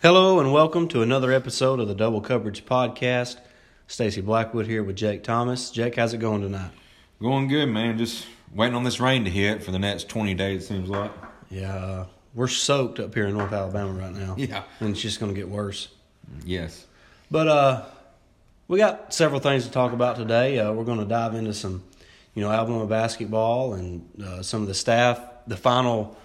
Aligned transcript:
Hello 0.00 0.38
and 0.38 0.52
welcome 0.52 0.86
to 0.86 1.02
another 1.02 1.32
episode 1.32 1.80
of 1.80 1.88
the 1.88 1.94
Double 1.94 2.20
Coverage 2.20 2.64
Podcast. 2.64 3.38
Stacy 3.88 4.20
Blackwood 4.20 4.68
here 4.68 4.84
with 4.84 4.94
Jake 4.94 5.24
Thomas. 5.24 5.72
Jake, 5.72 5.96
how's 5.96 6.14
it 6.14 6.18
going 6.18 6.40
tonight? 6.40 6.70
Going 7.20 7.48
good, 7.48 7.66
man. 7.66 7.98
Just 7.98 8.24
waiting 8.54 8.76
on 8.76 8.84
this 8.84 9.00
rain 9.00 9.24
to 9.24 9.30
hit 9.30 9.60
for 9.60 9.72
the 9.72 9.78
next 9.80 10.08
20 10.08 10.34
days, 10.34 10.62
it 10.62 10.66
seems 10.68 10.88
like. 10.88 11.10
Yeah, 11.50 11.74
uh, 11.74 12.06
we're 12.32 12.46
soaked 12.46 13.00
up 13.00 13.12
here 13.12 13.26
in 13.26 13.36
North 13.36 13.52
Alabama 13.52 13.90
right 13.90 14.14
now. 14.14 14.36
Yeah. 14.38 14.62
And 14.78 14.90
it's 14.90 15.00
just 15.00 15.18
going 15.18 15.34
to 15.34 15.36
get 15.36 15.48
worse. 15.48 15.88
Yes. 16.44 16.86
But 17.28 17.48
uh, 17.48 17.84
we 18.68 18.78
got 18.78 19.12
several 19.12 19.40
things 19.40 19.64
to 19.64 19.72
talk 19.72 19.92
about 19.92 20.14
today. 20.14 20.60
Uh, 20.60 20.72
we're 20.74 20.84
going 20.84 21.00
to 21.00 21.06
dive 21.06 21.34
into 21.34 21.52
some, 21.52 21.82
you 22.36 22.42
know, 22.44 22.52
Alabama 22.52 22.86
basketball 22.86 23.74
and 23.74 24.08
uh, 24.22 24.42
some 24.44 24.62
of 24.62 24.68
the 24.68 24.74
staff, 24.74 25.18
the 25.48 25.56
final 25.56 26.16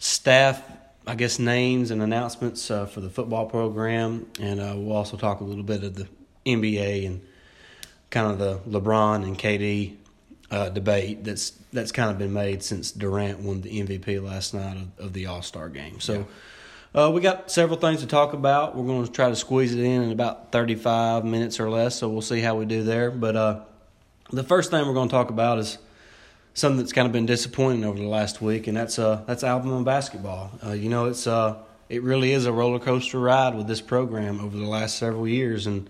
staff, 0.00 0.60
I 1.06 1.14
guess, 1.14 1.38
names 1.38 1.90
and 1.90 2.02
announcements 2.02 2.70
uh, 2.70 2.86
for 2.86 3.00
the 3.00 3.10
football 3.10 3.46
program. 3.46 4.26
And 4.40 4.60
uh, 4.60 4.74
we'll 4.76 4.96
also 4.96 5.16
talk 5.16 5.40
a 5.40 5.44
little 5.44 5.64
bit 5.64 5.82
of 5.82 5.94
the 5.94 6.08
NBA 6.46 7.06
and 7.06 7.20
kind 8.10 8.30
of 8.30 8.38
the 8.38 8.58
LeBron 8.80 9.24
and 9.24 9.38
KD 9.38 9.96
uh, 10.50 10.68
debate 10.68 11.24
that's 11.24 11.50
that's 11.72 11.92
kind 11.92 12.10
of 12.10 12.18
been 12.18 12.32
made 12.32 12.62
since 12.62 12.92
Durant 12.92 13.40
won 13.40 13.62
the 13.62 13.80
MVP 13.80 14.22
last 14.22 14.52
night 14.52 14.76
of, 14.76 15.06
of 15.06 15.12
the 15.12 15.26
All 15.26 15.42
Star 15.42 15.68
game. 15.68 16.00
So. 16.00 16.26
Uh, 16.94 17.10
we 17.10 17.22
got 17.22 17.50
several 17.50 17.78
things 17.78 18.00
to 18.00 18.06
talk 18.06 18.34
about. 18.34 18.76
We're 18.76 18.84
going 18.84 19.06
to 19.06 19.10
try 19.10 19.30
to 19.30 19.34
squeeze 19.34 19.74
it 19.74 19.80
in 19.80 20.02
in 20.02 20.12
about 20.12 20.52
35 20.52 21.24
minutes 21.24 21.58
or 21.58 21.70
less, 21.70 21.94
so 21.96 22.06
we'll 22.10 22.20
see 22.20 22.40
how 22.40 22.56
we 22.56 22.66
do 22.66 22.82
there. 22.82 23.10
But 23.10 23.34
uh, 23.34 23.60
the 24.30 24.42
first 24.42 24.70
thing 24.70 24.86
we're 24.86 24.92
going 24.92 25.08
to 25.08 25.12
talk 25.12 25.30
about 25.30 25.58
is 25.58 25.78
something 26.54 26.78
that's 26.78 26.92
kind 26.92 27.06
of 27.06 27.12
been 27.12 27.26
disappointing 27.26 27.84
over 27.84 27.98
the 27.98 28.06
last 28.06 28.40
week, 28.42 28.66
and 28.66 28.76
that's 28.76 28.98
uh, 28.98 29.22
that's 29.26 29.44
Alabama 29.44 29.82
basketball. 29.82 30.50
Uh, 30.64 30.72
you 30.72 30.88
know, 30.88 31.06
it's 31.06 31.26
uh, 31.26 31.56
it 31.88 32.02
really 32.02 32.32
is 32.32 32.46
a 32.46 32.52
roller 32.52 32.78
coaster 32.78 33.18
ride 33.18 33.54
with 33.54 33.66
this 33.66 33.80
program 33.80 34.40
over 34.40 34.56
the 34.56 34.66
last 34.66 34.98
several 34.98 35.26
years, 35.28 35.66
and 35.66 35.88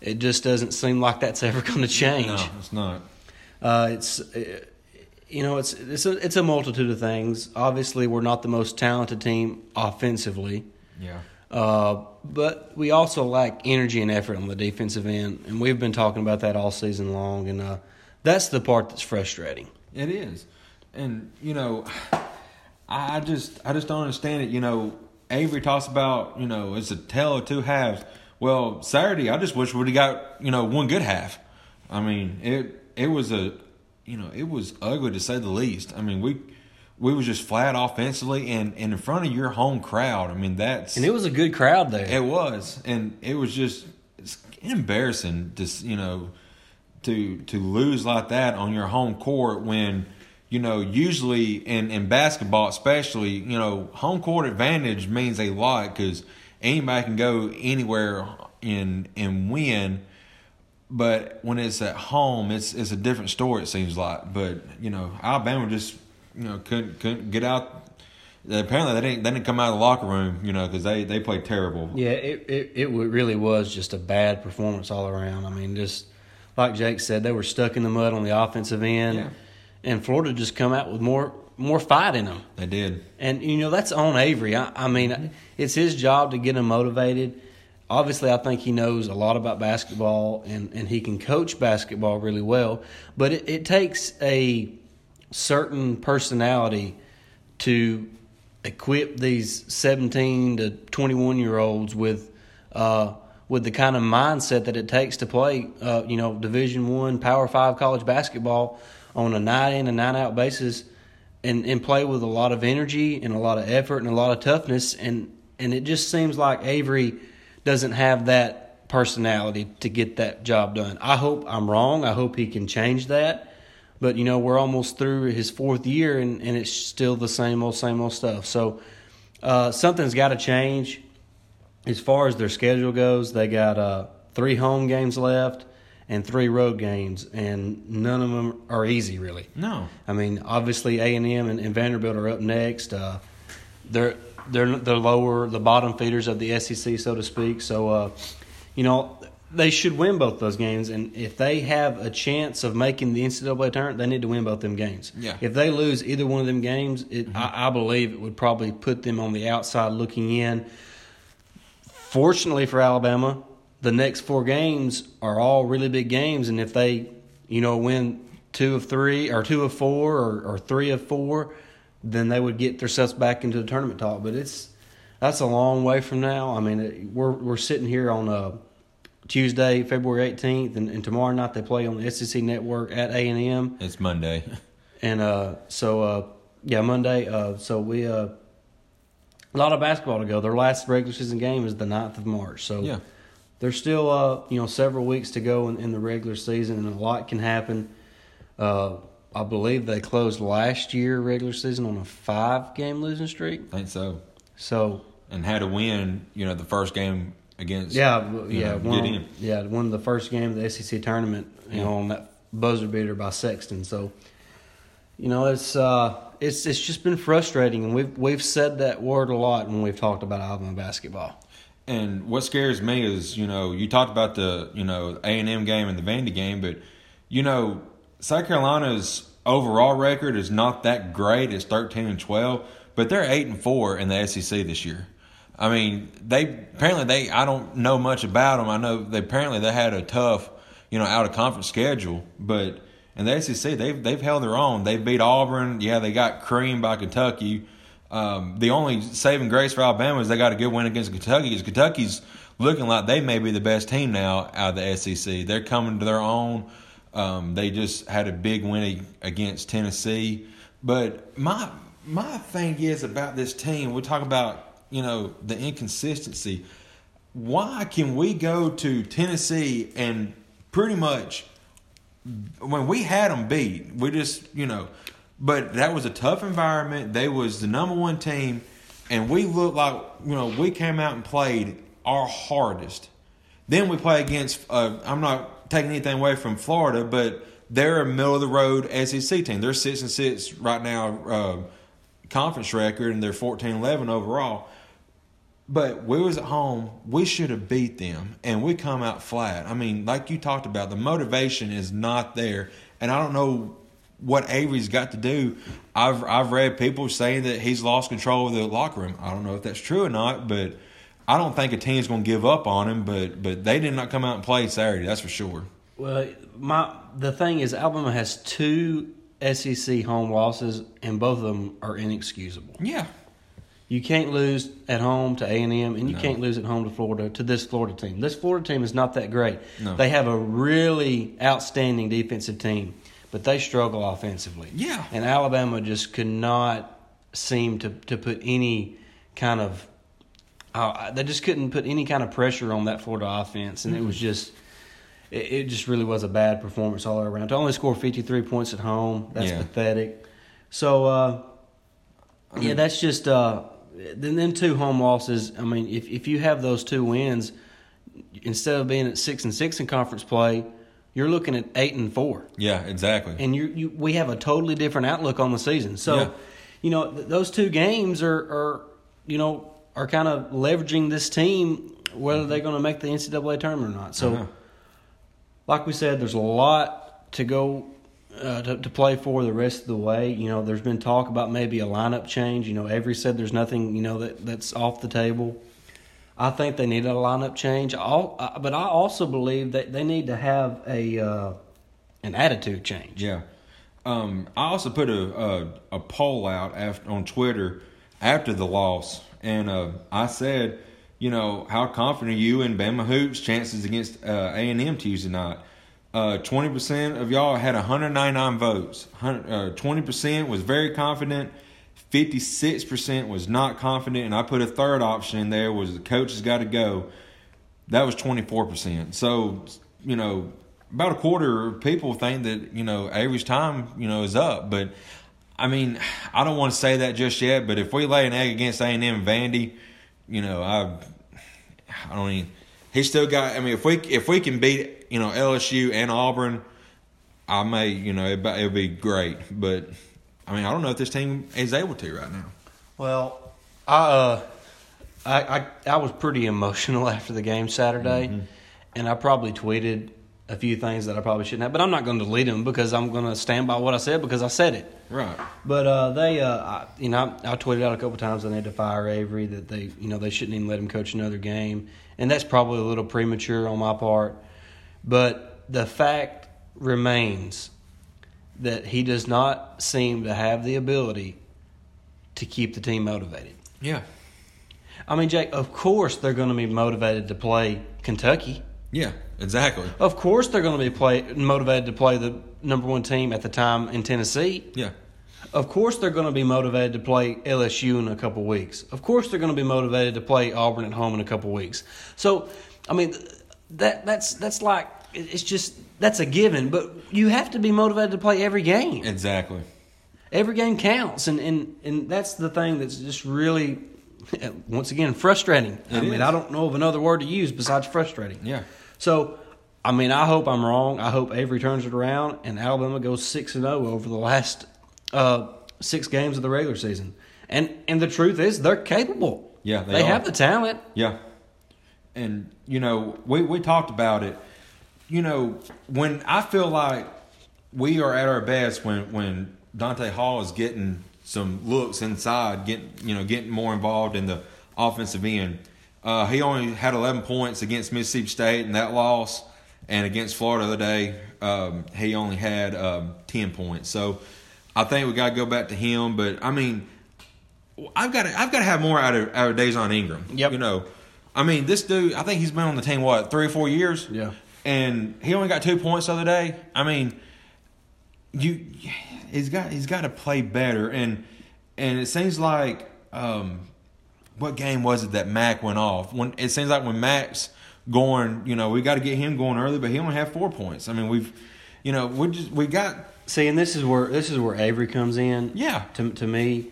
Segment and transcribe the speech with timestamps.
[0.00, 2.26] it just doesn't seem like that's ever going to change.
[2.26, 3.00] No, it's not.
[3.62, 4.60] Uh, it's uh,
[5.28, 7.48] you know it's it's a it's a multitude of things.
[7.56, 10.64] Obviously, we're not the most talented team offensively,
[11.00, 11.18] Yeah.
[11.50, 15.92] uh, but we also lack energy and effort on the defensive end, and we've been
[15.92, 17.48] talking about that all season long.
[17.48, 17.76] And uh,
[18.24, 19.68] that's the part that's frustrating.
[19.94, 20.44] It is.
[20.92, 21.84] And, you know,
[22.88, 24.50] I just I just don't understand it.
[24.50, 24.98] You know,
[25.30, 28.04] Avery talks about, you know, it's a tale of two halves.
[28.40, 31.38] Well, Saturday I just wish we'd have got, you know, one good half.
[31.88, 33.52] I mean, it it was a
[34.04, 35.96] you know, it was ugly to say the least.
[35.96, 36.40] I mean, we
[36.98, 40.30] we was just flat offensively and, and in front of your home crowd.
[40.30, 42.06] I mean, that's And it was a good crowd there.
[42.06, 43.86] It was, and it was just
[44.18, 46.30] it's embarrassing to s- you know
[47.04, 50.06] to to lose like that on your home court when
[50.48, 55.94] you know usually in in basketball especially you know home court advantage means a lot
[55.94, 56.24] because
[56.62, 58.26] anybody can go anywhere
[58.64, 60.02] and and win.
[60.90, 63.62] But when it's at home, it's it's a different story.
[63.62, 65.96] It seems like, but you know, Alabama just
[66.34, 67.82] you know couldn't couldn't get out.
[68.48, 71.04] Apparently, they didn't they didn't come out of the locker room, you know, because they
[71.04, 71.90] they played terrible.
[71.94, 75.46] Yeah, it, it it really was just a bad performance all around.
[75.46, 76.06] I mean, just
[76.56, 79.28] like Jake said, they were stuck in the mud on the offensive end, Yeah.
[79.82, 82.42] and Florida just come out with more more fight in them.
[82.56, 83.04] They did.
[83.20, 84.56] And you know that's on Avery.
[84.56, 87.40] I, I mean, it's his job to get him motivated.
[87.88, 92.18] Obviously, I think he knows a lot about basketball and, and he can coach basketball
[92.18, 92.82] really well.
[93.16, 94.68] But it, it takes a
[95.30, 96.96] certain personality
[97.58, 98.08] to
[98.64, 102.32] equip these 17 to 21 year olds with
[102.72, 103.14] uh,
[103.48, 107.18] with the kind of mindset that it takes to play, uh, you know, Division One,
[107.18, 108.80] Power Five college basketball
[109.14, 110.84] on a night in and night out basis,
[111.42, 114.14] and and play with a lot of energy and a lot of effort and a
[114.14, 117.14] lot of toughness, and and it just seems like Avery
[117.64, 120.98] doesn't have that personality to get that job done.
[121.00, 122.04] I hope I'm wrong.
[122.04, 123.54] I hope he can change that.
[124.00, 127.62] But you know, we're almost through his fourth year, and, and it's still the same
[127.62, 128.44] old, same old stuff.
[128.46, 128.80] So
[129.42, 131.00] uh, something's got to change.
[131.86, 135.64] As far as their schedule goes, they got uh, three home games left
[136.08, 139.48] and three road games, and none of them are easy, really.
[139.54, 139.88] No.
[140.06, 142.92] I mean, obviously A and M and Vanderbilt are up next.
[142.92, 143.18] Uh,
[143.90, 144.16] they're
[144.48, 147.62] they're the lower, the bottom feeders of the SEC, so to speak.
[147.62, 148.10] So, uh,
[148.74, 149.18] you know,
[149.50, 153.24] they should win both those games, and if they have a chance of making the
[153.24, 155.12] NCAA tournament, they need to win both them games.
[155.16, 155.36] Yeah.
[155.40, 158.72] If they lose either one of them games, it, I, I believe it would probably
[158.72, 160.66] put them on the outside looking in.
[162.14, 163.42] Fortunately for Alabama,
[163.80, 167.10] the next four games are all really big games, and if they,
[167.48, 171.56] you know, win two of three or two of four or, or three of four,
[172.04, 174.22] then they would get themselves back into the tournament talk.
[174.22, 174.68] But it's
[175.18, 176.56] that's a long way from now.
[176.56, 178.52] I mean, it, we're we're sitting here on uh,
[179.26, 183.28] Tuesday, February eighteenth, and, and tomorrow night they play on the SEC network at A
[183.28, 183.76] and M.
[183.80, 184.44] It's Monday.
[185.02, 186.26] And uh, so, uh,
[186.62, 187.26] yeah, Monday.
[187.26, 188.28] Uh, so we uh,
[189.54, 190.40] a lot of basketball to go.
[190.40, 192.64] Their last regular season game is the 9th of March.
[192.64, 192.98] So Yeah.
[193.60, 196.94] there's still uh, you know several weeks to go in, in the regular season, and
[196.94, 197.88] a lot can happen.
[198.58, 198.96] Uh,
[199.34, 203.62] I believe they closed last year regular season on a five game losing streak.
[203.72, 204.20] I think so.
[204.56, 207.94] So And had to win, you know, the first game against.
[207.96, 211.46] yeah, yeah, know, won, yeah, won the first game of the SEC tournament.
[211.70, 213.82] You know, on that buzzer beater by Sexton.
[213.84, 214.12] So
[215.18, 219.30] you know, it's uh, it's it's just been frustrating, and we've we've said that word
[219.30, 221.40] a lot when we've talked about Alabama basketball.
[221.86, 225.48] And what scares me is, you know, you talked about the, you know, A and
[225.48, 226.78] M game and the Vandy game, but
[227.28, 227.82] you know,
[228.20, 231.52] South Carolina's overall record is not that great.
[231.52, 235.06] It's thirteen and twelve, but they're eight and four in the SEC this year.
[235.58, 238.68] I mean, they apparently they I don't know much about them.
[238.68, 240.50] I know they apparently they had a tough,
[240.90, 242.80] you know, out of conference schedule, but
[243.16, 244.84] in the SEC they've they've held their own.
[244.84, 245.80] They beat Auburn.
[245.80, 247.66] Yeah, they got creamed by Kentucky.
[248.10, 251.48] Um, the only saving grace for Alabama is they got a good win against Kentucky
[251.48, 252.22] because Kentucky's
[252.58, 255.46] looking like they may be the best team now out of the SEC.
[255.46, 256.70] They're coming to their own.
[257.12, 260.46] Um, they just had a big win against Tennessee.
[260.82, 261.70] But my
[262.06, 263.92] my thing is about this team.
[263.92, 266.64] We talk about you know the inconsistency.
[267.32, 270.34] Why can we go to Tennessee and
[270.70, 271.46] pretty much
[272.60, 274.88] when we had them beat, we just you know,
[275.38, 277.12] but that was a tough environment.
[277.12, 278.62] They was the number one team,
[279.10, 283.10] and we looked like you know we came out and played our hardest.
[283.68, 284.64] Then we play against.
[284.70, 288.90] Uh, I'm not taking anything away from Florida, but they're a middle of the road
[289.06, 289.60] SEC team.
[289.60, 291.56] They're six and six right now, uh,
[292.30, 294.68] conference record, and they're 14-11 overall.
[295.68, 296.90] But we was at home.
[297.08, 299.66] We should have beat them, and we come out flat.
[299.66, 302.70] I mean, like you talked about, the motivation is not there,
[303.00, 303.76] and I don't know
[304.18, 305.56] what Avery's got to do.
[305.94, 309.16] I've I've read people saying that he's lost control of the locker room.
[309.20, 310.76] I don't know if that's true or not, but
[311.26, 313.04] I don't think a team's going to give up on him.
[313.04, 315.06] But but they did not come out and play Saturday.
[315.06, 315.64] That's for sure.
[315.96, 321.76] Well, my the thing is, Alabama has two SEC home losses, and both of them
[321.82, 322.76] are inexcusable.
[322.80, 323.06] Yeah,
[323.94, 326.20] you can't lose at home to A and M, and you No.
[326.22, 328.20] can't lose at home to Florida to this Florida team.
[328.20, 329.58] This Florida team is not that great.
[329.80, 329.94] No.
[329.96, 332.94] They have a really outstanding defensive team,
[333.30, 334.68] but they struggle offensively.
[334.74, 335.04] Yeah.
[335.12, 336.98] and Alabama just could not
[337.32, 338.96] seem to to put any
[339.36, 339.86] kind of.
[340.74, 344.00] Uh, they just couldn't put any kind of pressure on that Florida offense, and it
[344.02, 344.52] was just.
[345.30, 347.48] It, it just really was a bad performance all around.
[347.48, 349.58] To only score fifty three points at home, that's Yeah.
[349.58, 350.24] pathetic.
[350.70, 351.04] So.
[351.04, 351.42] Uh,
[352.60, 353.64] yeah, that's just uh,
[353.94, 355.52] then then two home losses.
[355.58, 357.52] I mean, if if you have those two wins,
[358.42, 360.64] instead of being at six and six in conference play,
[361.14, 363.36] you're looking at eight and four, yeah, exactly.
[363.38, 365.96] and you you we have a totally different outlook on the season.
[365.96, 366.28] So, Yeah.
[366.82, 368.80] you know, th- those two games are are
[369.26, 373.58] you know are kind of leveraging this team whether they're going to make the NCAA
[373.58, 374.14] tournament or not.
[374.14, 374.46] So, Uh-huh.
[375.66, 377.86] like we said, there's a lot to go
[378.40, 380.32] uh, to, to play for the rest of the way.
[380.32, 382.66] You know, there's been talk about maybe a lineup change.
[382.68, 385.60] You know, Avery said there's nothing you know that that's off the table.
[386.36, 387.94] I think they need a lineup change.
[387.94, 391.52] All, uh, but I also believe that they need to have a uh,
[392.22, 393.22] an attitude change.
[393.22, 393.42] Yeah.
[394.06, 397.82] Um, I also put a, a a poll out after on Twitter
[398.20, 400.78] after the loss, and uh, I said,
[401.18, 404.96] you know, how confident are you in Bama hoops chances against uh, A and M
[404.96, 405.58] Tuesday night?
[406.14, 409.08] Uh, Twenty percent of y'all had 199 votes.
[409.20, 411.52] uh, Twenty percent was very confident.
[412.10, 415.98] Fifty-six percent was not confident, and I put a third option in there was the
[415.98, 417.06] coach has got to go.
[417.88, 419.16] That was twenty four percent.
[419.16, 419.64] So
[420.04, 420.52] you know,
[420.92, 424.70] about a quarter of people think that you know Avery's time you know is up.
[424.70, 424.90] But
[425.58, 425.98] I mean,
[426.32, 427.66] I don't want to say that just yet.
[427.66, 429.74] But if we lay an egg against A and M Vandy,
[430.28, 430.96] you know, I
[432.08, 432.50] I don't even.
[432.92, 433.56] he still got.
[433.56, 436.64] I mean, if we if we can beat you know LSU and Auburn,
[437.46, 439.38] I may you know it it'll be great.
[439.48, 439.90] But
[440.44, 442.46] I mean, I don't know if this team is able to right now.
[442.98, 443.52] Well,
[443.86, 444.42] I, uh,
[445.24, 448.40] I I I was pretty emotional after the game Saturday,
[448.96, 450.10] and I probably tweeted
[450.48, 451.70] a few things that I probably shouldn't have.
[451.72, 453.98] But I'm not going to delete them because I'm going to stand by what I
[453.98, 454.98] said because I said it.
[455.10, 455.36] Right.
[455.64, 458.48] But uh, they, uh, I, you know, I, I tweeted out a couple times they
[458.48, 459.46] need to fire Avery.
[459.46, 461.88] That they, you know, they shouldn't even let him coach another game,
[462.18, 464.38] and that's probably a little premature on my part.
[465.04, 467.70] But the fact remains
[468.60, 471.36] that he does not seem to have the ability
[472.36, 473.54] to keep the team motivated.
[473.80, 474.02] Yeah.
[475.06, 478.62] I mean, Jake, of course they're going to be motivated to play Kentucky.
[478.90, 479.12] Yeah.
[479.40, 479.88] Exactly.
[479.98, 483.42] Of course they're going to be play motivated to play the number one team at
[483.42, 484.64] the time in Tennessee.
[484.74, 484.90] Yeah.
[485.52, 488.82] Of course, they're going to be motivated to play LSU in a couple weeks.
[488.90, 491.52] Of course, they're going to be motivated to play Auburn at home in a couple
[491.52, 491.84] weeks.
[492.16, 492.48] So,
[492.88, 493.14] I mean,
[493.70, 496.68] that that's that's like it's just that's a given.
[496.68, 499.04] But you have to be motivated to play every game.
[499.04, 499.60] Exactly.
[500.32, 503.78] Every game counts, and and and that's the thing that's just really,
[504.68, 505.78] once again, frustrating.
[505.90, 506.20] I mean, is.
[506.20, 508.40] I don't know of another word to use besides frustrating.
[508.44, 508.64] Yeah.
[508.98, 509.38] So,
[509.84, 510.98] I mean, I hope I'm wrong.
[510.98, 514.66] I hope Avery turns it around and Alabama goes six and zero over the last
[515.12, 515.48] uh,
[515.80, 517.14] six games of the regular season.
[517.48, 519.56] And and the truth is, they're capable.
[519.62, 520.80] Yeah, they they, have the talent.
[520.94, 521.18] Yeah.
[522.14, 524.36] And you know, we we talked about it.
[525.08, 527.06] You know, when I feel like
[527.72, 532.92] we are at our best when when Donta Hall is getting some looks inside, getting
[533.02, 534.42] you know, getting more involved in the
[534.76, 535.58] offensive end.
[536.02, 539.42] Uh, he only had 11 points against Mississippi State in that loss,
[539.88, 543.88] and against Florida the other day, um, he only had um, 10 points.
[543.88, 544.20] So
[544.76, 546.16] I think we got to go back to him.
[546.16, 546.86] But I mean,
[547.96, 550.26] I've got to, I've got to have more out of out of Dazon Ingram.
[550.34, 550.52] Yep.
[550.52, 550.84] You know,
[551.34, 552.14] I mean, this dude.
[552.14, 554.08] I think he's been on the team what three or four years.
[554.10, 554.32] Yeah.
[554.64, 556.56] And he only got two points the other day.
[556.74, 557.20] I mean,
[558.32, 558.66] you
[559.30, 561.24] he's got he's got to play better and
[561.76, 563.60] and it seems like um
[564.38, 566.12] what game was it that Mack went off?
[566.12, 567.50] When it seems like when Mack's
[567.90, 570.50] going, you know, we got to get him going early, but he only had four
[570.50, 570.88] points.
[570.88, 571.32] I mean, we've,
[571.82, 574.86] you know, we just we got See, and this is where this is where Avery
[574.86, 575.52] comes in.
[575.54, 575.84] Yeah.
[575.94, 576.70] To to me,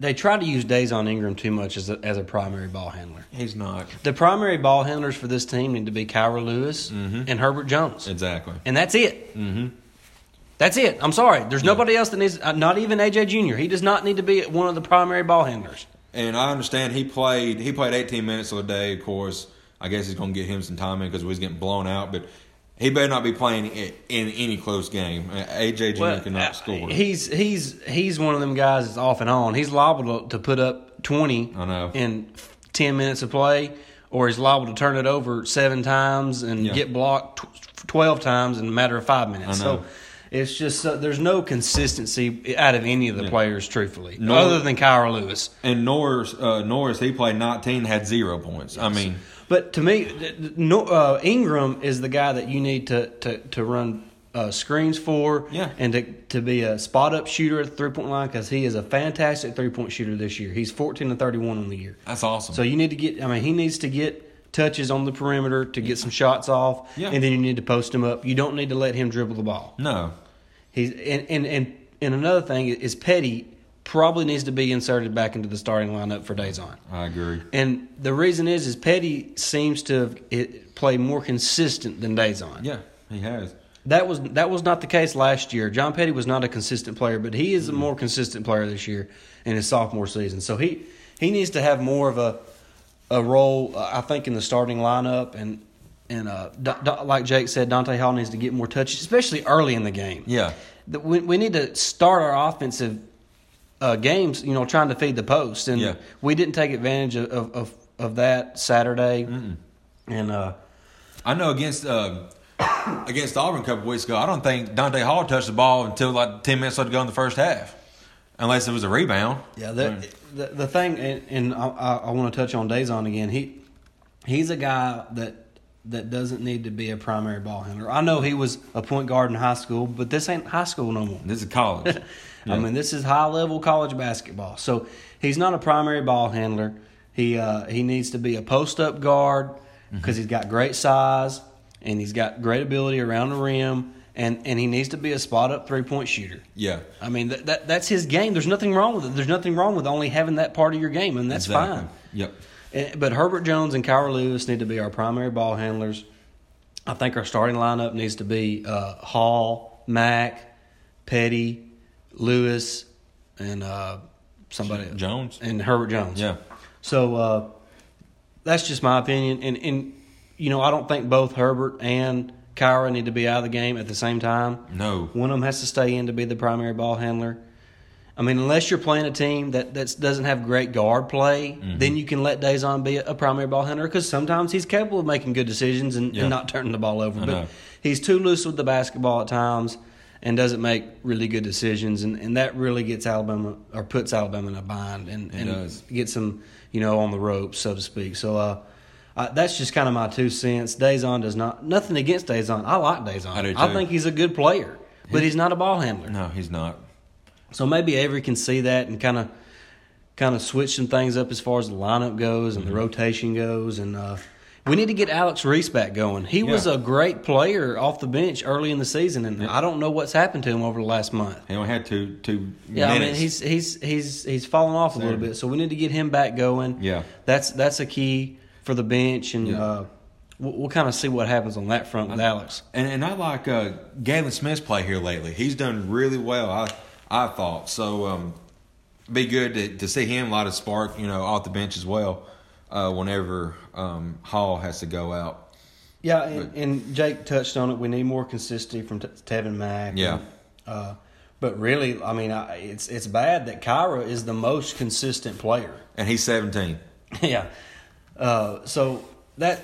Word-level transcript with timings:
they 0.00 0.14
try 0.14 0.36
to 0.38 0.44
use 0.44 0.64
Dazon 0.64 1.08
Ingram 1.08 1.34
too 1.36 1.50
much 1.50 1.76
as 1.76 1.88
a, 1.90 1.98
as 2.02 2.16
a 2.16 2.24
primary 2.24 2.66
ball 2.68 2.88
handler. 2.90 3.24
he's 3.30 3.54
not 3.54 3.86
The 4.02 4.12
primary 4.12 4.56
ball 4.56 4.82
handlers 4.84 5.14
for 5.14 5.26
this 5.28 5.44
team 5.44 5.74
need 5.74 5.86
to 5.86 5.92
be 5.92 6.06
Kira 6.06 6.44
Lewis 6.44 6.90
Mhm. 6.90 7.24
and 7.28 7.38
Herbert 7.38 7.64
Jones, 7.64 8.08
exactly. 8.08 8.54
and 8.64 8.76
that's 8.76 8.94
it. 8.94 9.36
Mm-hmm. 9.36 9.68
That's 10.58 10.76
it. 10.76 10.98
I'm 11.00 11.12
sorry. 11.12 11.44
There's 11.48 11.64
nobody 11.64 11.96
else 11.96 12.10
that 12.10 12.18
needs. 12.18 12.38
Uh, 12.38 12.52
not 12.52 12.76
even 12.76 12.98
AJ 12.98 13.28
Junior. 13.28 13.56
He 13.56 13.66
does 13.68 13.82
not 13.82 14.04
need 14.04 14.16
to 14.18 14.22
be 14.22 14.42
one 14.42 14.68
of 14.68 14.74
the 14.74 14.82
primary 14.82 15.22
ball 15.22 15.44
handlers. 15.44 15.86
And 16.12 16.36
I 16.36 16.50
understand 16.50 16.92
he 16.92 17.04
played 17.04 17.60
he 17.60 17.72
played 17.72 17.94
18 17.94 18.26
minutes 18.26 18.52
of 18.52 18.58
the 18.58 18.64
day. 18.64 18.92
Of 18.92 19.02
course, 19.04 19.46
I 19.80 19.88
guess 19.88 20.06
he's 20.06 20.16
going 20.16 20.34
to 20.34 20.38
get 20.38 20.46
him 20.46 20.60
some 20.60 20.76
time 20.76 21.00
in 21.00 21.08
because 21.08 21.24
we 21.24 21.28
was 21.28 21.38
getting 21.38 21.56
blown 21.56 21.86
out. 21.86 22.12
But 22.12 22.26
he 22.80 22.90
better 22.90 23.08
not 23.08 23.22
be 23.22 23.32
playing 23.32 23.66
in, 23.66 23.92
any 24.08 24.56
close 24.56 24.88
game. 24.88 25.28
AJ 25.30 25.96
Jr. 25.96 26.00
Well, 26.00 26.20
cannot 26.20 26.50
uh, 26.50 26.52
score. 26.54 26.88
He's 26.90 27.26
he's 27.26 27.80
he's 27.86 28.18
one 28.18 28.34
of 28.34 28.40
them 28.40 28.54
guys 28.54 28.86
that's 28.86 28.98
off 28.98 29.20
and 29.20 29.30
on. 29.30 29.54
He's 29.54 29.70
liable 29.70 30.22
to, 30.28 30.38
put 30.38 30.58
up 30.58 31.02
twenty 31.02 31.52
I 31.56 31.64
know. 31.66 31.90
in 31.94 32.26
ten 32.72 32.96
minutes 32.96 33.22
of 33.22 33.30
play, 33.30 33.72
or 34.10 34.26
he's 34.28 34.38
liable 34.38 34.66
to 34.66 34.74
turn 34.74 34.96
it 34.96 35.06
over 35.06 35.44
seven 35.46 35.82
times 35.82 36.42
and 36.42 36.64
Yeah. 36.66 36.72
get 36.72 36.92
blocked 36.92 37.44
twelve 37.86 38.20
times 38.20 38.58
in 38.58 38.66
a 38.66 38.70
matter 38.72 38.96
of 38.96 39.04
five 39.04 39.30
minutes. 39.30 39.58
So 39.58 39.84
it's 40.30 40.56
just 40.56 40.86
uh, 40.86 40.96
there's 40.96 41.18
no 41.18 41.42
consistency 41.42 42.56
out 42.56 42.74
of 42.74 42.84
any 42.84 43.08
of 43.08 43.16
the 43.16 43.24
Yeah. 43.24 43.30
players, 43.30 43.66
truthfully, 43.68 44.16
Nor- 44.20 44.38
other 44.38 44.60
than 44.60 44.76
Kira 44.76 45.12
Lewis. 45.12 45.50
And 45.62 45.84
Norris, 45.84 46.34
uh, 46.34 46.62
Norris, 46.62 46.98
he 47.00 47.12
played 47.12 47.36
19, 47.36 47.84
had 47.84 48.06
zero 48.06 48.38
points. 48.38 48.78
I 48.78 48.88
mean, 48.90 49.16
But 49.50 49.72
to 49.74 49.82
me, 49.82 50.08
no, 50.56 50.84
uh, 50.86 51.20
Ingram 51.22 51.80
is 51.82 52.00
the 52.00 52.08
guy 52.08 52.32
that 52.32 52.48
you 52.48 52.60
need 52.60 52.86
to 52.86 53.08
to, 53.22 53.38
to 53.38 53.64
run 53.64 54.04
uh, 54.32 54.52
screens 54.52 54.96
for, 54.96 55.48
Yeah. 55.50 55.70
and 55.76 55.92
to 55.92 56.02
to 56.28 56.40
be 56.40 56.62
a 56.62 56.78
spot 56.78 57.14
up 57.14 57.26
shooter 57.26 57.58
at 57.60 57.66
the 57.66 57.72
three 57.76 57.90
point 57.90 58.08
line 58.08 58.28
because 58.28 58.48
he 58.48 58.64
is 58.64 58.76
a 58.76 58.82
fantastic 58.82 59.56
three 59.56 59.68
point 59.70 59.90
shooter 59.90 60.14
this 60.14 60.38
year. 60.38 60.52
He's 60.52 60.70
fourteen 60.70 61.10
and 61.10 61.18
thirty 61.18 61.38
one 61.38 61.58
on 61.58 61.68
the 61.68 61.76
year. 61.76 61.96
that's 62.06 62.22
awesome. 62.22 62.54
So 62.54 62.62
you 62.62 62.76
need 62.76 62.90
to 62.90 62.96
get. 62.96 63.20
I 63.22 63.26
mean, 63.26 63.42
he 63.42 63.52
needs 63.52 63.78
to 63.78 63.88
get 63.90 64.52
touches 64.52 64.88
on 64.90 65.04
the 65.04 65.12
perimeter 65.12 65.64
to 65.64 65.80
get 65.80 65.98
some 65.98 66.10
shots 66.10 66.48
off, 66.48 66.88
Yeah. 66.96 67.10
and 67.10 67.22
then 67.22 67.32
you 67.32 67.38
need 67.38 67.56
to 67.56 67.62
post 67.62 67.92
him 67.94 68.04
up. 68.04 68.24
You 68.24 68.34
don't 68.36 68.54
need 68.54 68.68
to 68.68 68.74
let 68.76 68.94
him 68.94 69.10
dribble 69.10 69.34
the 69.34 69.42
ball. 69.42 69.74
no, 69.78 70.12
He's 70.70 70.92
and 70.92 71.26
and 71.28 71.44
and, 71.46 71.76
and 72.00 72.14
another 72.14 72.40
thing 72.42 72.68
is 72.68 72.94
Petty 72.94 73.48
probably 73.84 74.24
needs 74.24 74.44
to 74.44 74.52
be 74.52 74.70
inserted 74.72 75.14
back 75.14 75.34
into 75.36 75.48
the 75.48 75.56
starting 75.56 75.90
lineup 75.90 76.24
for 76.24 76.34
Dazon. 76.34 76.76
I 76.92 77.06
agree. 77.06 77.42
And 77.52 77.88
the 77.98 78.12
reason 78.14 78.46
is, 78.48 78.66
is 78.66 78.76
Petty 78.76 79.32
seems 79.36 79.82
to 79.84 79.94
have 80.30 80.74
play 80.74 80.96
more 80.96 81.20
consistent 81.22 82.00
than 82.00 82.16
Dazon. 82.16 82.60
Yeah, 82.62 82.78
he 83.10 83.20
has. 83.20 83.54
That 83.86 84.06
was 84.06 84.20
that 84.20 84.50
was 84.50 84.62
not 84.62 84.80
the 84.82 84.86
case 84.86 85.14
last 85.14 85.52
year. 85.52 85.70
John 85.70 85.92
Petty 85.94 86.12
was 86.12 86.26
not 86.26 86.44
a 86.44 86.48
consistent 86.48 86.98
player, 86.98 87.18
but 87.18 87.32
he 87.34 87.54
is 87.54 87.68
a 87.68 87.72
more 87.72 87.94
consistent 87.96 88.44
player 88.44 88.66
this 88.66 88.86
year 88.86 89.08
in 89.44 89.56
his 89.56 89.66
sophomore 89.66 90.06
season. 90.06 90.40
So 90.42 90.56
he 90.58 90.82
he 91.18 91.30
needs 91.30 91.50
to 91.50 91.62
have 91.62 91.80
more 91.82 92.08
of 92.08 92.18
a 92.18 92.38
a 93.10 93.22
role, 93.22 93.72
uh, 93.74 93.90
I 93.94 94.02
think, 94.02 94.28
in 94.28 94.34
the 94.34 94.42
starting 94.42 94.78
lineup. 94.78 95.34
And 95.34 95.62
and 96.10 96.28
uh, 96.28 96.50
D- 96.62 96.72
D- 96.84 96.90
like 97.04 97.24
Jake 97.24 97.48
said, 97.48 97.70
Donta 97.70 97.98
Hall 97.98 98.12
needs 98.12 98.30
to 98.30 98.36
get 98.36 98.52
more 98.52 98.66
touches, 98.66 99.00
especially 99.00 99.44
early 99.44 99.74
in 99.74 99.82
the 99.84 99.90
game. 99.90 100.24
Yeah, 100.26 100.52
The- 100.86 101.00
We, 101.00 101.20
we 101.20 101.38
need 101.38 101.54
to 101.54 101.74
start 101.74 102.22
our 102.22 102.48
offensive 102.48 102.98
uh, 103.80 103.96
games, 103.96 104.42
you 104.44 104.52
know, 104.54 104.64
trying 104.64 104.88
to 104.88 104.94
feed 104.94 105.16
the 105.16 105.22
post, 105.22 105.68
and 105.68 105.80
Yeah. 105.80 105.94
we 106.20 106.34
didn't 106.34 106.54
take 106.54 106.72
advantage 106.72 107.16
of 107.16 107.52
of, 107.52 107.74
of, 107.98 108.16
that 108.16 108.58
Saturday. 108.58 109.26
And 110.06 110.30
uh, 110.30 110.54
I 111.24 111.34
know 111.34 111.50
against 111.50 111.86
uh, 111.86 112.24
against 113.06 113.36
Auburn 113.36 113.62
a 113.62 113.64
couple 113.64 113.88
weeks 113.88 114.04
ago. 114.04 114.16
I 114.16 114.26
don't 114.26 114.42
think 114.42 114.70
Donta 114.70 115.02
Hall 115.02 115.24
touched 115.24 115.46
the 115.46 115.52
ball 115.52 115.86
until 115.86 116.10
like 116.12 116.42
10 116.42 116.60
minutes 116.60 116.78
left 116.78 116.88
to 116.88 116.92
go 116.92 117.00
in 117.00 117.06
the 117.06 117.12
first 117.12 117.36
half, 117.36 117.74
unless 118.38 118.68
it 118.68 118.72
was 118.72 118.84
a 118.84 118.88
rebound. 118.88 119.40
yeah, 119.56 119.72
the 119.72 120.08
the, 120.34 120.46
the 120.46 120.66
thing, 120.66 120.98
and, 120.98 121.22
and 121.28 121.54
I, 121.54 121.68
I, 121.68 121.96
I 121.96 122.10
want 122.10 122.32
to 122.32 122.40
touch 122.40 122.54
on 122.54 122.68
Dazon 122.68 123.06
again. 123.06 123.28
He 123.30 123.60
he's 124.26 124.50
a 124.50 124.56
guy 124.56 125.04
that 125.12 125.46
that 125.86 126.10
doesn't 126.10 126.42
need 126.42 126.64
to 126.64 126.70
be 126.70 126.90
a 126.90 126.96
primary 126.96 127.40
ball 127.40 127.62
handler. 127.62 127.90
I 127.90 128.02
know 128.02 128.20
he 128.20 128.34
was 128.34 128.58
a 128.74 128.82
point 128.82 129.08
guard 129.08 129.30
in 129.30 129.36
high 129.36 129.54
school, 129.54 129.86
but 129.86 130.10
this 130.10 130.28
ain't 130.28 130.46
high 130.46 130.64
school 130.64 130.92
no 130.92 131.06
more. 131.06 131.20
This 131.24 131.42
is 131.42 131.48
college. 131.48 131.96
I 132.46 132.58
mean, 132.58 132.74
this 132.74 132.92
is 132.92 133.04
high 133.04 133.26
level 133.26 133.60
college 133.60 133.96
basketball. 133.96 134.56
So 134.56 134.86
he's 135.20 135.36
not 135.38 135.54
a 135.54 135.58
primary 135.58 136.02
ball 136.02 136.30
handler. 136.30 136.74
He 137.12 137.38
uh, 137.38 137.66
he 137.66 137.82
needs 137.82 138.10
to 138.10 138.18
be 138.18 138.36
a 138.36 138.42
post 138.42 138.80
up 138.80 139.00
guard 139.00 139.50
because 139.92 140.16
he's 140.16 140.26
got 140.26 140.48
great 140.48 140.74
size 140.74 141.40
and 141.82 141.98
he's 141.98 142.12
got 142.12 142.42
great 142.42 142.62
ability 142.62 143.00
around 143.00 143.30
the 143.30 143.36
rim, 143.36 143.94
and, 144.14 144.46
and 144.46 144.58
he 144.58 144.66
needs 144.66 144.90
to 144.90 144.96
be 144.96 145.12
a 145.12 145.18
spot 145.18 145.50
up 145.50 145.66
three 145.66 145.82
point 145.82 146.08
shooter. 146.08 146.40
yeah, 146.54 146.80
I 147.00 147.08
mean, 147.08 147.28
that, 147.28 147.46
that 147.46 147.66
that's 147.68 147.88
his 147.88 148.06
game. 148.06 148.32
There's 148.32 148.46
nothing 148.46 148.74
wrong 148.74 148.94
with 148.94 149.06
it. 149.06 149.14
There's 149.14 149.28
nothing 149.28 149.56
wrong 149.56 149.76
with 149.76 149.86
only 149.86 150.08
having 150.08 150.36
that 150.36 150.54
part 150.54 150.74
of 150.74 150.80
your 150.80 150.90
game, 150.90 151.16
and 151.16 151.30
that's 151.30 151.46
exactly. 151.46 151.78
fine. 151.78 151.88
Yep. 152.12 152.34
Eh, 152.72 152.94
But 152.96 153.12
Herbert 153.12 153.42
Jones 153.42 153.74
and 153.74 153.84
Kira 153.84 154.12
Lewis 154.12 154.46
need 154.46 154.58
to 154.60 154.66
be 154.66 154.78
our 154.78 154.90
primary 154.90 155.30
ball 155.30 155.56
handlers. 155.56 156.04
I 156.86 156.94
think 156.94 157.16
our 157.16 157.24
starting 157.24 157.56
lineup 157.56 157.94
needs 157.94 158.16
to 158.16 158.24
be 158.24 158.64
uh, 158.66 158.94
Hall, 158.94 159.82
Mack, 159.86 160.56
Petty, 161.06 161.69
Lewis, 162.12 162.84
and 163.38 163.62
uh, 163.62 163.98
somebody 164.50 164.90
Jones. 164.96 165.38
and 165.42 165.60
Herbert 165.62 165.88
Jones. 165.88 166.20
Yeah. 166.20 166.36
So 166.82 167.14
uh, 167.16 167.48
that's 168.44 168.66
just 168.68 168.82
my 168.82 168.98
opinion, 168.98 169.42
and 169.42 169.56
and 169.58 169.92
you 170.36 170.50
know 170.50 170.60
I 170.60 170.70
don't 170.70 170.88
think 170.88 171.08
both 171.08 171.34
Herbert 171.34 171.80
and 171.80 172.32
Kira 172.56 172.90
need 172.92 173.06
to 173.06 173.12
be 173.12 173.26
out 173.28 173.38
of 173.38 173.42
the 173.44 173.48
game 173.48 173.76
at 173.76 173.88
the 173.88 173.94
same 173.94 174.20
time. 174.20 174.58
No. 174.72 175.08
One 175.12 175.30
of 175.30 175.34
them 175.34 175.42
has 175.42 175.60
to 175.60 175.66
stay 175.66 175.94
in 175.94 176.06
to 176.08 176.12
be 176.12 176.24
the 176.24 176.36
primary 176.36 176.74
ball 176.74 176.96
handler. 176.96 177.38
I 178.16 178.22
mean, 178.22 178.38
unless 178.38 178.70
you're 178.70 178.78
playing 178.80 179.06
a 179.06 179.10
team 179.10 179.52
that 179.52 179.72
that's, 179.72 179.94
doesn't 179.94 180.26
have 180.26 180.44
great 180.44 180.72
guard 180.72 181.08
play, 181.08 181.52
Mm-hmm. 181.52 181.78
then 181.78 181.96
you 181.96 182.04
can 182.04 182.22
let 182.22 182.40
Dazon 182.42 182.84
be 182.84 182.96
a, 182.98 183.14
primary 183.14 183.46
ball 183.46 183.64
handler 183.64 183.86
because 183.88 184.06
sometimes 184.06 184.52
he's 184.52 184.66
capable 184.66 185.00
of 185.00 185.06
making 185.06 185.32
good 185.32 185.46
decisions 185.46 185.96
and, 185.96 186.14
Yeah. 186.14 186.22
and 186.22 186.30
not 186.30 186.46
turning 186.46 186.72
the 186.72 186.76
ball 186.78 187.00
over. 187.00 187.18
I 187.20 187.24
but 187.24 187.32
know. 187.32 187.46
he's 187.82 187.98
too 187.98 188.18
loose 188.18 188.44
with 188.44 188.58
the 188.58 188.64
basketball 188.64 189.22
at 189.22 189.28
times 189.28 189.78
and 190.22 190.36
doesn't 190.36 190.60
make 190.60 190.84
really 191.02 191.28
good 191.28 191.44
decisions, 191.44 192.02
and, 192.02 192.18
and 192.20 192.36
that 192.36 192.54
really 192.54 192.82
gets 192.82 193.06
Alabama 193.06 193.56
or 193.72 193.84
puts 193.84 194.12
Alabama 194.12 194.48
in 194.48 194.56
a 194.56 194.62
bind 194.62 195.08
and, 195.08 195.34
and 195.34 195.82
gets 195.92 196.14
them, 196.14 196.42
you 196.72 196.80
know, 196.80 197.00
on 197.00 197.10
the 197.10 197.18
ropes, 197.18 197.58
so 197.58 197.74
to 197.74 197.80
speak. 197.80 198.16
So 198.16 198.36
uh, 198.36 198.60
uh, 199.16 199.30
that's 199.32 199.56
just 199.56 199.72
kind 199.72 199.88
of 199.88 199.94
my 199.94 200.08
two 200.08 200.30
cents. 200.30 200.76
Dazon 200.76 201.22
does 201.22 201.36
not 201.36 201.64
nothing 201.64 201.96
against 201.96 202.26
Dazon. 202.26 202.64
I 202.64 202.76
like 202.76 203.04
Dazon. 203.04 203.34
I 203.34 203.42
do 203.42 203.54
I 203.56 203.72
think 203.72 203.90
he's 203.90 204.06
a 204.06 204.10
good 204.10 204.34
player, 204.34 204.78
but 205.10 205.22
he's 205.22 205.36
not 205.36 205.52
a 205.52 205.56
ball 205.56 205.80
handler. 205.80 206.10
No, 206.10 206.28
he's 206.28 206.50
not. 206.50 206.78
So 207.52 207.66
maybe 207.66 207.96
Avery 207.96 208.22
can 208.22 208.36
see 208.36 208.62
that 208.62 208.88
and 208.88 209.00
kind 209.00 209.18
of 209.18 209.30
kind 210.16 210.34
of 210.34 210.42
switch 210.42 210.76
some 210.76 210.86
things 210.86 211.16
up 211.16 211.30
as 211.30 211.40
far 211.40 211.58
as 211.58 211.68
the 211.70 211.74
lineup 211.74 212.16
goes 212.16 212.56
and 212.56 212.66
the 212.66 212.72
rotation 212.72 213.34
goes 213.34 213.78
and 213.78 213.96
uh, 213.96 214.18
we 214.66 214.76
need 214.76 214.86
to 214.86 214.94
get 214.94 215.08
Alex 215.08 215.44
Reese 215.44 215.68
back 215.68 215.94
going. 215.94 216.24
He 216.24 216.42
was 216.42 216.66
a 216.66 216.76
great 216.78 217.22
player 217.22 217.78
off 217.78 218.00
the 218.00 218.06
bench 218.06 218.42
early 218.44 218.70
in 218.70 218.78
the 218.78 218.84
season 218.84 219.24
and 219.24 219.44
I 219.46 219.60
don't 219.60 219.80
know 219.80 219.90
what's 219.90 220.12
happened 220.12 220.44
to 220.44 220.50
him 220.50 220.62
over 220.62 220.80
the 220.80 220.86
last 220.86 221.12
month. 221.12 221.38
He 221.48 221.54
only 221.54 221.68
had 221.68 221.86
two 221.86 222.16
two 222.18 222.52
Yeah, 222.68 222.92
I 222.92 222.98
mean 222.98 223.14
he's 223.14 223.40
he's 223.40 223.80
he's 223.82 224.24
he's 224.24 224.46
fallen 224.46 224.74
off 224.74 224.96
a 224.96 224.98
little 224.98 225.16
bit, 225.18 225.36
so 225.36 225.46
we 225.48 225.56
need 225.56 225.70
to 225.70 225.76
get 225.76 225.90
him 225.90 226.10
back 226.10 226.36
going. 226.36 226.78
Yeah. 226.82 227.02
that's 227.24 227.50
that's 227.52 227.80
a 227.80 227.86
key 227.86 228.38
for 228.62 228.74
the 228.74 228.82
bench, 228.84 229.34
and 229.34 229.48
Yeah. 229.48 229.62
uh, 229.62 229.84
we'll, 230.38 230.52
we'll 230.52 230.68
kind 230.68 230.86
of 230.86 230.94
see 230.94 231.08
what 231.08 231.26
happens 231.26 231.56
on 231.56 231.68
that 231.68 231.86
front 231.88 232.10
with 232.10 232.20
Alex. 232.20 232.62
And 232.74 232.86
and 232.86 233.04
I 233.04 233.14
like 233.14 233.48
uh, 233.48 233.70
Galin 234.02 234.30
Smith's 234.30 234.60
play 234.60 234.82
here 234.82 234.98
lately. 234.98 235.32
He's 235.32 235.54
done 235.54 235.90
really 235.90 236.18
well. 236.18 236.50
I 236.50 236.68
I 237.10 237.26
thought 237.28 237.68
so. 237.70 238.06
Um, 238.06 238.34
be 239.10 239.26
good 239.26 239.54
to, 239.54 239.76
to 239.78 239.88
see 239.88 240.04
him 240.06 240.30
light 240.30 240.46
a 240.46 240.52
spark, 240.52 240.96
you 240.96 241.06
know, 241.08 241.22
off 241.22 241.42
the 241.42 241.50
bench 241.50 241.76
as 241.76 241.84
well. 241.84 242.22
Uh, 242.70 242.92
whenever 242.92 243.54
um, 243.74 244.18
Hall 244.22 244.56
has 244.58 244.80
to 244.80 244.86
go 244.86 245.12
out. 245.12 245.48
Yeah, 246.02 246.22
and, 246.24 246.54
and 246.54 246.94
Jake 246.94 247.24
touched 247.26 247.56
on 247.56 247.70
it. 247.70 247.74
We 247.78 247.88
need 247.88 248.04
more 248.04 248.24
consistency 248.24 248.86
from 248.86 249.00
T- 249.00 249.08
Tevin 249.26 249.56
Mack. 249.56 249.94
Yeah. 249.96 250.14
And, 250.14 250.26
uh, 250.66 250.94
But 251.40 251.58
really, 251.58 252.02
I 252.02 252.12
mean, 252.12 252.30
I, 252.30 252.56
it's 252.56 252.88
it's 252.88 253.06
bad 253.06 253.46
that 253.46 253.60
Kira 253.62 254.06
is 254.06 254.24
the 254.24 254.32
most 254.32 254.76
consistent 254.78 255.38
player. 255.38 255.74
and 255.96 256.06
he's 256.08 256.22
17. 256.22 256.78
yeah. 257.22 257.46
Uh, 258.16 258.64
so 258.66 259.04
that 259.38 259.58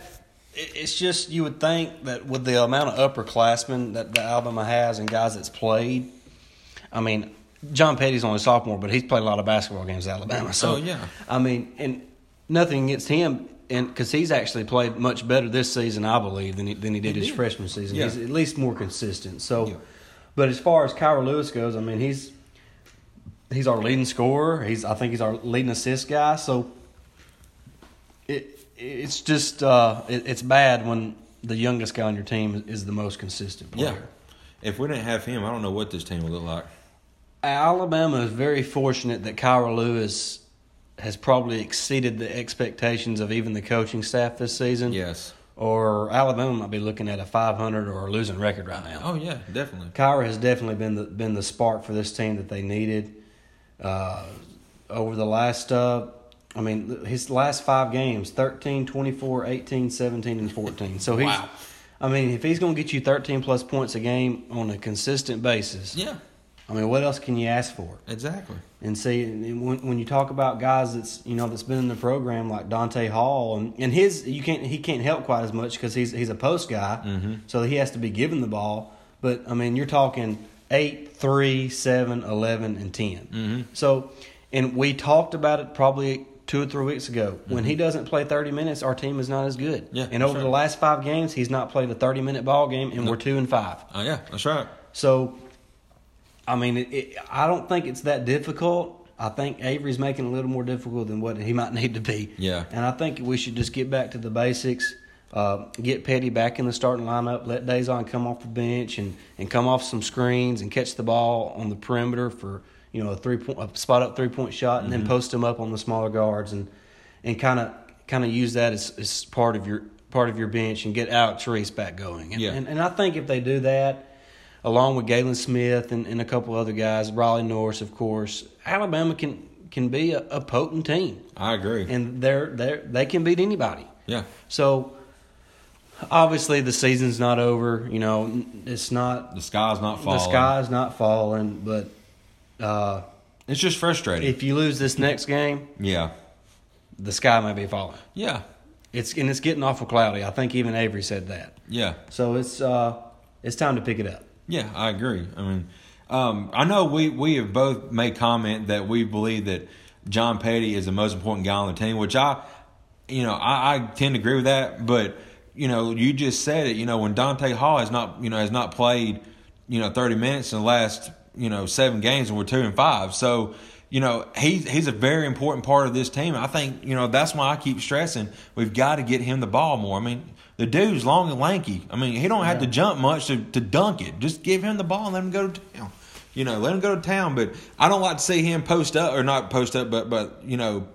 it- 0.54 0.72
it's 0.74 0.98
just 0.98 1.30
you 1.30 1.42
would 1.44 1.60
think 1.60 2.04
that 2.04 2.26
with 2.26 2.44
the 2.44 2.62
amount 2.62 2.90
of 2.90 3.14
upperclassmen 3.14 3.94
that, 3.94 4.14
the 4.14 4.20
Alabama 4.20 4.64
has 4.64 4.98
and 4.98 5.08
guys 5.10 5.36
that's 5.36 5.48
played, 5.50 6.10
I 6.92 7.00
mean, 7.00 7.34
John 7.72 7.96
Petty's 7.96 8.24
only 8.24 8.36
a 8.36 8.40
sophomore, 8.40 8.78
but 8.78 8.90
he's 8.90 9.04
played 9.04 9.22
a 9.22 9.24
lot 9.26 9.38
of 9.38 9.46
basketball 9.46 9.84
games 9.84 10.06
at 10.06 10.16
Alabama. 10.16 10.52
So 10.52 10.72
Oh, 10.74 10.76
yeah. 10.76 10.98
I 11.28 11.38
mean, 11.38 11.72
and 11.78 12.02
nothing 12.48 12.84
against 12.84 13.08
him, 13.08 13.48
and 13.70 13.88
because 13.88 14.12
he's 14.12 14.30
actually 14.30 14.64
played 14.64 14.96
much 14.96 15.26
better 15.26 15.48
this 15.48 15.72
season, 15.72 16.04
I 16.04 16.18
believe, 16.18 16.56
than 16.56 16.66
he, 16.68 16.74
than 16.74 16.94
he 16.94 17.00
did 17.00 17.14
He 17.16 17.20
his 17.20 17.28
did. 17.28 17.36
freshman 17.36 17.68
season. 17.68 17.96
Yeah. 17.96 18.04
He's 18.04 18.16
at 18.16 18.30
least 18.30 18.56
more 18.58 18.74
consistent. 18.74 19.42
So, 19.42 19.66
Yeah. 19.68 19.74
but 20.34 20.48
as 20.48 20.58
far 20.58 20.84
as 20.84 20.92
Kira 20.92 21.24
Lewis 21.24 21.50
goes, 21.50 21.74
I 21.76 21.80
mean, 21.80 21.98
he's 22.00 22.30
he's 23.52 23.66
our 23.66 23.78
leading 23.78 24.04
scorer. 24.04 24.62
He's 24.64 24.84
I 24.84 24.94
think 24.94 25.10
he's 25.12 25.20
our 25.20 25.34
leading 25.36 25.70
assist 25.70 26.08
guy. 26.08 26.36
So 26.36 26.70
it 28.28 28.58
it's 28.76 29.20
just 29.20 29.62
uh, 29.62 30.02
it, 30.08 30.26
it's 30.26 30.42
bad 30.42 30.86
when 30.86 31.16
the 31.42 31.56
youngest 31.56 31.94
guy 31.94 32.02
on 32.02 32.14
your 32.14 32.24
team 32.24 32.64
is 32.66 32.84
the 32.84 32.92
most 32.92 33.18
consistent 33.18 33.70
player. 33.72 33.92
Yeah. 33.92 33.98
If 34.68 34.78
we 34.78 34.88
didn't 34.88 35.04
have 35.04 35.24
him, 35.24 35.44
I 35.44 35.50
don't 35.50 35.62
know 35.62 35.70
what 35.70 35.90
this 35.90 36.02
team 36.04 36.22
would 36.22 36.32
look 36.32 36.42
like. 36.42 36.64
Alabama 37.42 38.18
is 38.22 38.30
very 38.30 38.62
fortunate 38.62 39.22
that 39.24 39.36
Kira 39.36 39.74
Lewis 39.74 40.40
has 40.98 41.16
probably 41.16 41.60
exceeded 41.60 42.18
the 42.18 42.34
expectations 42.36 43.20
of 43.20 43.30
even 43.32 43.52
the 43.52 43.62
coaching 43.62 44.02
staff 44.02 44.38
this 44.38 44.56
season. 44.56 44.92
Yes. 44.92 45.32
Or 45.56 46.10
Alabama 46.10 46.52
might 46.52 46.70
be 46.70 46.78
looking 46.78 47.08
at 47.08 47.18
a 47.18 47.24
500 47.24 47.88
or 47.88 48.06
a 48.06 48.10
losing 48.10 48.38
record 48.38 48.66
right 48.66 48.84
now. 48.84 49.00
Oh 49.04 49.14
yeah, 49.14 49.38
definitely. 49.52 49.88
Kira 49.94 50.26
has 50.26 50.36
definitely 50.36 50.74
been 50.74 50.94
the 50.94 51.04
been 51.04 51.32
the 51.34 51.42
spark 51.42 51.82
for 51.84 51.92
this 51.94 52.12
team 52.12 52.36
that 52.36 52.48
they 52.48 52.60
needed. 52.62 53.14
Uh, 53.80 54.24
over 54.90 55.16
the 55.16 55.24
last, 55.26 55.72
uh, 55.72 56.06
I 56.54 56.60
mean, 56.60 57.04
his 57.04 57.28
last 57.30 57.62
five 57.64 57.90
games 57.92 58.30
13, 58.30 58.86
24, 58.86 59.46
18, 59.46 59.90
17, 59.90 60.38
and 60.38 60.52
14. 60.52 60.98
So 60.98 61.16
he's, 61.16 61.26
Wow. 61.26 61.48
I 62.00 62.08
mean, 62.08 62.30
if 62.30 62.42
he's 62.42 62.58
going 62.58 62.74
to 62.74 62.82
get 62.82 62.92
you 62.92 63.00
13 63.00 63.42
plus 63.42 63.62
points 63.62 63.94
a 63.94 64.00
game 64.00 64.44
on 64.50 64.70
a 64.70 64.76
consistent 64.78 65.42
basis, 65.42 65.96
Yeah. 65.96 66.16
I 66.68 66.72
mean, 66.72 66.88
what 66.88 67.04
else 67.04 67.18
can 67.20 67.36
you 67.36 67.46
ask 67.46 67.74
for? 67.76 67.98
Exactly. 68.08 68.56
And 68.82 68.98
see, 68.98 69.22
and 69.22 69.64
when, 69.64 69.86
when 69.86 69.98
you 69.98 70.04
talk 70.04 70.30
about 70.30 70.58
guys 70.58 70.94
that's 70.96 71.24
you 71.24 71.34
know 71.36 71.46
that's 71.48 71.62
been 71.62 71.78
in 71.78 71.88
the 71.88 71.94
program 71.94 72.50
like 72.50 72.68
Donta 72.68 73.08
Hall 73.08 73.56
and, 73.56 73.72
and 73.78 73.92
his 73.92 74.26
you 74.28 74.42
can't 74.42 74.62
he 74.62 74.78
can't 74.78 75.02
help 75.02 75.24
quite 75.24 75.42
as 75.44 75.52
much 75.52 75.74
because 75.74 75.94
he's 75.94 76.10
he's 76.12 76.28
a 76.28 76.34
post 76.34 76.68
guy, 76.68 77.00
Mhm. 77.04 77.40
so 77.46 77.62
he 77.62 77.76
has 77.76 77.92
to 77.92 77.98
be 77.98 78.10
given 78.10 78.40
the 78.40 78.46
ball. 78.48 78.92
But 79.20 79.44
I 79.48 79.54
mean, 79.54 79.76
you're 79.76 79.86
talking 79.86 80.38
eight, 80.70 81.16
three, 81.16 81.68
seven, 81.68 82.22
eleven, 82.24 82.76
and 82.76 82.92
10 82.92 83.28
Mhm. 83.32 83.64
So, 83.72 84.10
and 84.52 84.76
we 84.76 84.92
talked 84.92 85.34
about 85.34 85.60
it 85.60 85.72
probably 85.74 86.26
two 86.48 86.62
or 86.62 86.66
three 86.66 86.84
weeks 86.84 87.08
ago. 87.08 87.38
When 87.48 87.64
he 87.64 87.74
doesn't 87.76 88.04
play 88.06 88.24
30 88.24 88.50
minutes, 88.52 88.82
our 88.82 88.94
team 88.94 89.18
is 89.20 89.28
not 89.28 89.46
as 89.46 89.56
good. 89.56 89.86
Mm-hmm. 89.86 89.96
Yeah, 89.96 90.06
and 90.12 90.22
over 90.22 90.34
sure. 90.34 90.42
the 90.42 90.48
last 90.48 90.78
five 90.78 91.02
games, 91.02 91.32
he's 91.32 91.50
not 91.50 91.70
played 91.70 91.90
a 91.90 91.94
30 91.94 92.20
minute 92.20 92.44
ball 92.44 92.68
game, 92.68 92.90
and 92.92 93.08
we're 93.08 93.16
two 93.16 93.38
and 93.38 93.48
five. 93.48 93.78
Oh 93.94 94.02
yeah, 94.02 94.18
that's 94.30 94.44
right. 94.44 94.66
So, 94.92 95.34
I 96.48 96.56
mean, 96.56 96.76
it, 96.76 96.92
it, 96.92 97.16
I 97.30 97.46
don't 97.46 97.68
think 97.68 97.86
it's 97.86 98.02
that 98.02 98.24
difficult. 98.24 99.08
I 99.18 99.30
think 99.30 99.64
Avery's 99.64 99.98
making 99.98 100.26
it 100.26 100.28
a 100.28 100.30
little 100.30 100.50
more 100.50 100.62
difficult 100.62 101.08
than 101.08 101.20
what 101.20 101.38
he 101.38 101.52
might 101.52 101.72
need 101.80 101.94
to 101.94 102.00
be. 102.00 102.32
Yeah. 102.38 102.64
And 102.70 102.84
I 102.84 102.90
think 102.92 103.18
we 103.20 103.36
should 103.36 103.56
just 103.56 103.72
get 103.72 103.90
back 103.90 104.12
to 104.12 104.18
the 104.18 104.30
basics. 104.30 104.94
Uh, 105.32 105.66
get 105.82 106.04
Petty 106.04 106.30
back 106.30 106.58
in 106.58 106.66
the 106.66 106.72
starting 106.72 107.04
lineup. 107.04 107.46
Let 107.46 107.66
Dazon 107.66 108.06
come 108.06 108.26
off 108.26 108.40
the 108.40 108.46
bench 108.46 108.98
and, 108.98 109.16
and 109.38 109.50
come 109.50 109.66
off 109.66 109.82
some 109.82 110.00
screens 110.00 110.60
and 110.62 110.70
catch 110.70 110.94
the 110.94 111.02
ball 111.02 111.52
on 111.56 111.68
the 111.68 111.76
perimeter 111.76 112.30
for 112.30 112.62
you 112.92 113.02
know 113.02 113.10
a 113.10 113.16
three 113.16 113.36
point 113.36 113.58
a 113.58 113.76
spot 113.76 114.02
up 114.02 114.16
three 114.16 114.28
point 114.28 114.54
shot, 114.54 114.84
and 114.84 114.92
Mm-hmm. 114.92 115.00
then 115.02 115.08
post 115.08 115.34
him 115.34 115.44
up 115.44 115.58
on 115.60 115.72
the 115.72 115.78
smaller 115.78 116.08
guards 116.10 116.52
and 116.52 116.68
and 117.24 117.38
kind 117.40 117.58
of 117.58 117.72
kind 118.06 118.24
of 118.24 118.30
use 118.30 118.52
that 118.52 118.72
as, 118.72 118.90
as 118.98 119.24
part 119.26 119.56
of 119.56 119.66
your 119.66 119.82
part 120.10 120.28
of 120.30 120.38
your 120.38 120.46
bench 120.48 120.84
and 120.86 120.94
get 120.94 121.08
Alex 121.08 121.46
Reese 121.48 121.70
back 121.72 121.96
going. 121.96 122.32
And, 122.32 122.40
Yeah. 122.40 122.52
and, 122.52 122.68
and 122.68 122.80
I 122.80 122.88
think 122.88 123.16
if 123.16 123.26
they 123.26 123.40
do 123.40 123.60
that, 123.60 124.15
along 124.66 124.96
with 124.96 125.06
Galin 125.06 125.34
Smith 125.34 125.92
and, 125.92 126.06
and 126.06 126.20
a 126.20 126.24
couple 126.24 126.54
other 126.54 126.72
guys, 126.72 127.10
Riley 127.10 127.42
Norris, 127.44 127.80
of 127.80 127.94
course, 127.94 128.44
Alabama 128.66 129.14
can 129.14 129.48
can 129.70 129.88
be 129.88 130.12
a, 130.12 130.20
a 130.30 130.40
potent 130.40 130.84
team, 130.86 131.22
I 131.36 131.54
agree. 131.54 131.86
and 131.88 132.20
they're 132.22 132.46
they 132.50 132.80
they 132.84 133.06
can 133.06 133.24
beat 133.24 133.40
anybody. 133.40 133.86
yeah. 134.06 134.24
So 134.48 134.92
obviously 136.10 136.60
the 136.60 136.72
season's 136.72 137.18
not 137.18 137.38
over. 137.38 137.88
You 137.90 137.98
know, 137.98 138.44
it's 138.66 138.90
not 138.90 139.34
The 139.34 139.40
sky's 139.42 139.80
not 139.80 140.02
falling. 140.02 140.18
the 140.18 140.24
sky's 140.24 140.70
not 140.70 140.96
falling, 140.98 141.60
but 141.64 141.88
uh, 142.60 143.02
It's 143.48 143.60
just 143.60 143.78
frustrating. 143.78 144.28
if 144.28 144.42
you 144.42 144.54
lose 144.54 144.78
this 144.78 144.98
next 144.98 145.26
game, 145.26 145.68
yeah. 145.80 146.10
the 146.98 147.12
sky 147.12 147.40
may 147.40 147.52
be 147.52 147.66
falling. 147.66 147.98
Yeah. 148.14 148.42
It's 148.92 149.12
and 149.14 149.28
it's 149.28 149.40
getting 149.40 149.62
awful 149.62 149.86
cloudy. 149.86 150.24
I 150.24 150.30
think 150.30 150.54
even 150.54 150.74
Avery 150.74 151.02
said 151.02 151.28
that. 151.28 151.58
Yeah. 151.68 151.94
So 152.10 152.34
it's 152.36 152.60
uh, 152.60 152.96
it's 153.42 153.56
time 153.56 153.76
to 153.76 153.82
pick 153.82 153.98
it 153.98 154.06
up. 154.06 154.22
Yeah, 154.48 154.70
I 154.74 154.90
agree. 154.90 155.26
I 155.36 155.42
mean, 155.42 155.68
um, 156.08 156.50
I 156.52 156.64
know 156.64 156.84
we, 156.84 157.08
we 157.08 157.36
have 157.36 157.52
both 157.52 157.90
made 157.90 158.16
comment 158.16 158.68
that 158.68 158.86
we 158.86 159.04
believe 159.04 159.46
that 159.46 159.68
John 160.08 160.38
Petty 160.38 160.74
is 160.74 160.86
the 160.86 160.92
most 160.92 161.14
important 161.14 161.44
guy 161.44 161.54
on 161.54 161.68
the 161.68 161.78
team, 161.78 161.96
which 161.96 162.14
I, 162.14 162.44
you 163.08 163.24
know, 163.24 163.34
I, 163.34 163.74
I 163.74 163.78
tend 163.78 164.14
to 164.14 164.20
agree 164.20 164.36
with 164.36 164.44
that. 164.44 164.86
But 164.86 165.16
you 165.54 165.68
know, 165.68 165.92
you 165.92 166.12
just 166.12 166.44
said 166.44 166.66
it. 166.66 166.76
You 166.76 166.86
know, 166.86 166.98
when 166.98 167.14
Donta 167.14 167.52
Hall 167.52 167.78
has 167.78 167.90
not, 167.90 168.22
you 168.22 168.30
know, 168.30 168.38
has 168.38 168.50
not 168.50 168.74
played, 168.74 169.20
you 169.68 169.80
know, 169.80 169.90
thirty 169.90 170.14
minutes 170.14 170.52
in 170.52 170.60
the 170.60 170.64
last, 170.64 171.10
you 171.34 171.50
know, 171.50 171.66
seven 171.66 172.00
games, 172.00 172.28
and 172.28 172.38
we're 172.38 172.44
two 172.44 172.60
and 172.60 172.74
five. 172.74 173.14
So. 173.14 173.54
You 173.88 174.00
know 174.00 174.26
he's 174.36 174.68
he's 174.68 174.88
a 174.88 174.92
very 174.92 175.28
important 175.28 175.64
part 175.64 175.86
of 175.86 175.94
this 175.94 176.10
team. 176.10 176.34
I 176.34 176.48
think 176.48 176.84
you 176.84 176.96
know 176.96 177.06
that's 177.06 177.36
why 177.36 177.52
I 177.52 177.56
keep 177.56 177.80
stressing 177.80 178.28
we've 178.56 178.74
got 178.74 178.96
to 178.96 179.04
get 179.04 179.20
him 179.20 179.38
the 179.38 179.46
ball 179.46 179.76
more. 179.76 179.96
I 179.96 180.02
mean, 180.02 180.28
the 180.56 180.66
dude's 180.66 181.04
long 181.04 181.30
and 181.30 181.38
lanky. 181.40 181.86
I 181.90 181.96
mean, 181.96 182.14
he 182.14 182.28
don't 182.28 182.44
have 182.44 182.60
to 182.60 182.66
jump 182.66 182.98
much 183.00 183.26
to, 183.26 183.36
to 183.52 183.60
dunk 183.60 184.00
it. 184.00 184.18
Just 184.18 184.42
give 184.42 184.62
him 184.62 184.76
the 184.76 184.84
ball 184.84 185.04
and 185.06 185.14
let 185.14 185.22
him 185.24 185.30
go 185.30 185.48
to 185.48 185.60
town. 185.72 185.92
You 186.34 186.44
know, 186.44 186.58
let 186.58 186.72
him 186.72 186.80
go 186.80 186.94
to 186.94 187.00
town. 187.00 187.34
But 187.34 187.54
I 187.78 187.88
don't 187.88 188.00
like 188.02 188.18
to 188.18 188.22
see 188.22 188.42
him 188.42 188.62
post 188.62 188.96
up 188.96 189.14
or 189.14 189.22
not 189.22 189.50
post 189.50 189.74
up, 189.76 189.90
but 189.90 190.08
but 190.10 190.42
you 190.44 190.56
know, 190.56 190.86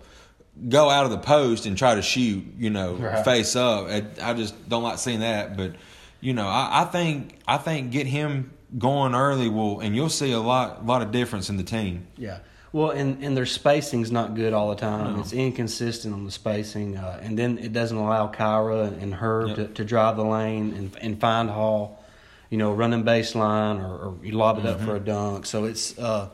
go 0.69 0.89
out 0.89 1.05
of 1.05 1.11
the 1.11 1.17
post 1.17 1.65
and 1.65 1.77
try 1.77 1.95
to 1.95 2.01
shoot. 2.01 2.43
You 2.57 2.69
know, 2.69 2.93
Right. 2.93 3.23
face 3.25 3.55
up. 3.55 3.87
I, 3.87 4.03
I 4.21 4.33
just 4.33 4.69
don't 4.69 4.83
like 4.83 4.97
seeing 4.99 5.21
that. 5.21 5.57
But 5.57 5.75
you 6.21 6.33
know, 6.33 6.47
I, 6.47 6.81
I 6.81 6.85
think 6.85 7.39
I 7.47 7.57
think 7.57 7.91
get 7.91 8.05
him 8.07 8.51
going 8.77 9.15
early 9.15 9.49
will, 9.49 9.79
and 9.79 9.95
you'll 9.95 10.09
see 10.09 10.31
a 10.31 10.39
lot 10.39 10.85
lot 10.85 11.01
of 11.01 11.11
difference 11.11 11.49
in 11.49 11.57
the 11.57 11.63
team. 11.63 12.07
Yeah. 12.17 12.39
Well, 12.73 12.91
and, 12.91 13.21
and 13.23 13.35
their 13.35 13.45
spacing's 13.45 14.11
not 14.11 14.33
good 14.33 14.53
all 14.53 14.69
the 14.69 14.75
time. 14.77 15.15
No. 15.15 15.19
It's 15.19 15.33
inconsistent 15.33 16.13
on 16.13 16.23
the 16.25 16.31
spacing, 16.31 16.95
uh, 16.97 17.19
and 17.21 17.37
then 17.37 17.57
it 17.57 17.73
doesn't 17.73 17.97
allow 17.97 18.31
Kira 18.31 19.01
and 19.01 19.13
Herb 19.13 19.49
Yep. 19.49 19.55
to, 19.57 19.67
to 19.73 19.83
drive 19.83 20.15
the 20.15 20.23
lane 20.23 20.73
and, 20.77 20.95
and 21.01 21.19
find 21.19 21.49
Hall, 21.49 22.01
you 22.49 22.57
know, 22.57 22.71
running 22.71 23.03
baseline 23.03 23.83
or, 23.83 24.07
or 24.07 24.15
you 24.23 24.31
lob 24.33 24.57
it 24.59 24.65
up 24.65 24.79
for 24.81 24.95
a 24.95 24.99
dunk. 25.01 25.45
So 25.45 25.65
it's 25.65 25.97
uh, 25.99 26.29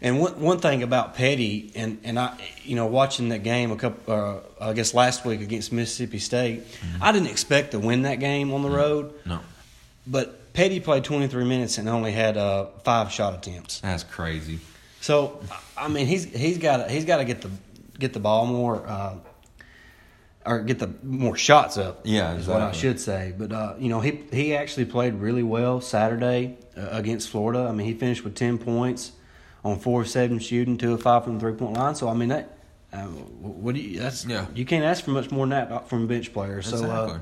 and 0.00 0.18
one 0.20 0.40
one 0.40 0.58
thing 0.58 0.82
about 0.82 1.14
Petty 1.14 1.72
and 1.76 1.98
and 2.02 2.18
I, 2.18 2.36
you 2.64 2.74
know, 2.76 2.86
watching 2.86 3.28
that 3.28 3.44
game 3.44 3.70
a 3.70 3.76
couple, 3.76 4.12
uh, 4.60 4.64
I 4.64 4.72
guess 4.72 4.94
last 4.94 5.24
week 5.24 5.40
against 5.40 5.72
Mississippi 5.72 6.18
State, 6.18 6.62
I 7.00 7.12
didn't 7.12 7.28
expect 7.28 7.70
to 7.72 7.78
win 7.78 8.02
that 8.02 8.16
game 8.20 8.52
on 8.52 8.62
the 8.62 8.70
road, 8.70 9.12
No, 9.24 9.38
but 10.08 10.52
Petty 10.54 10.80
played 10.80 11.04
23 11.04 11.44
minutes 11.44 11.78
and 11.78 11.88
only 11.88 12.10
had 12.10 12.36
uh, 12.36 12.66
five 12.82 13.12
shot 13.12 13.34
attempts. 13.34 13.78
that's 13.80 14.02
crazy. 14.02 14.58
So 15.00 15.40
I 15.76 15.88
mean, 15.88 16.06
he's 16.06 16.24
he's 16.24 16.58
got 16.58 16.90
he's 16.90 17.04
got 17.04 17.18
to 17.18 17.24
get 17.24 17.42
the 17.42 17.50
get 17.98 18.12
the 18.12 18.20
ball 18.20 18.46
more, 18.46 18.86
uh, 18.86 19.14
or 20.44 20.60
get 20.60 20.78
the 20.78 20.90
more 21.02 21.36
shots 21.36 21.76
up. 21.78 22.00
Yeah, 22.04 22.34
is 22.34 22.46
what 22.46 22.60
I 22.60 22.72
should 22.72 23.00
say. 23.00 23.32
But 23.36 23.52
uh, 23.52 23.74
you 23.78 23.88
know, 23.88 24.00
he 24.00 24.22
he 24.32 24.54
actually 24.54 24.86
played 24.86 25.14
really 25.14 25.42
well 25.42 25.80
Saturday 25.80 26.58
uh, 26.76 26.88
against 26.90 27.28
Florida. 27.30 27.66
I 27.68 27.72
mean, 27.72 27.86
he 27.86 27.94
finished 27.94 28.24
with 28.24 28.34
ten 28.34 28.58
points 28.58 29.12
on 29.64 29.78
four 29.78 30.02
of 30.02 30.08
seven 30.08 30.38
shooting, 30.38 30.76
two 30.78 30.94
of 30.94 31.02
five 31.02 31.24
from 31.24 31.34
the 31.34 31.40
three 31.40 31.54
point 31.54 31.74
line. 31.74 31.94
So 31.94 32.08
I 32.08 32.14
mean 32.14 32.30
that. 32.30 32.56
Uh, 32.92 33.04
what 33.04 33.74
do 33.74 33.80
you? 33.80 34.00
That's 34.00 34.24
Yeah. 34.24 34.46
You 34.54 34.64
can't 34.64 34.84
ask 34.84 35.04
for 35.04 35.10
much 35.10 35.30
more 35.30 35.46
than 35.46 35.68
that 35.68 35.88
from 35.88 36.04
a 36.04 36.06
bench 36.06 36.32
player. 36.32 36.62
So 36.62 36.76
Exactly. 36.76 37.14
uh, 37.14 37.18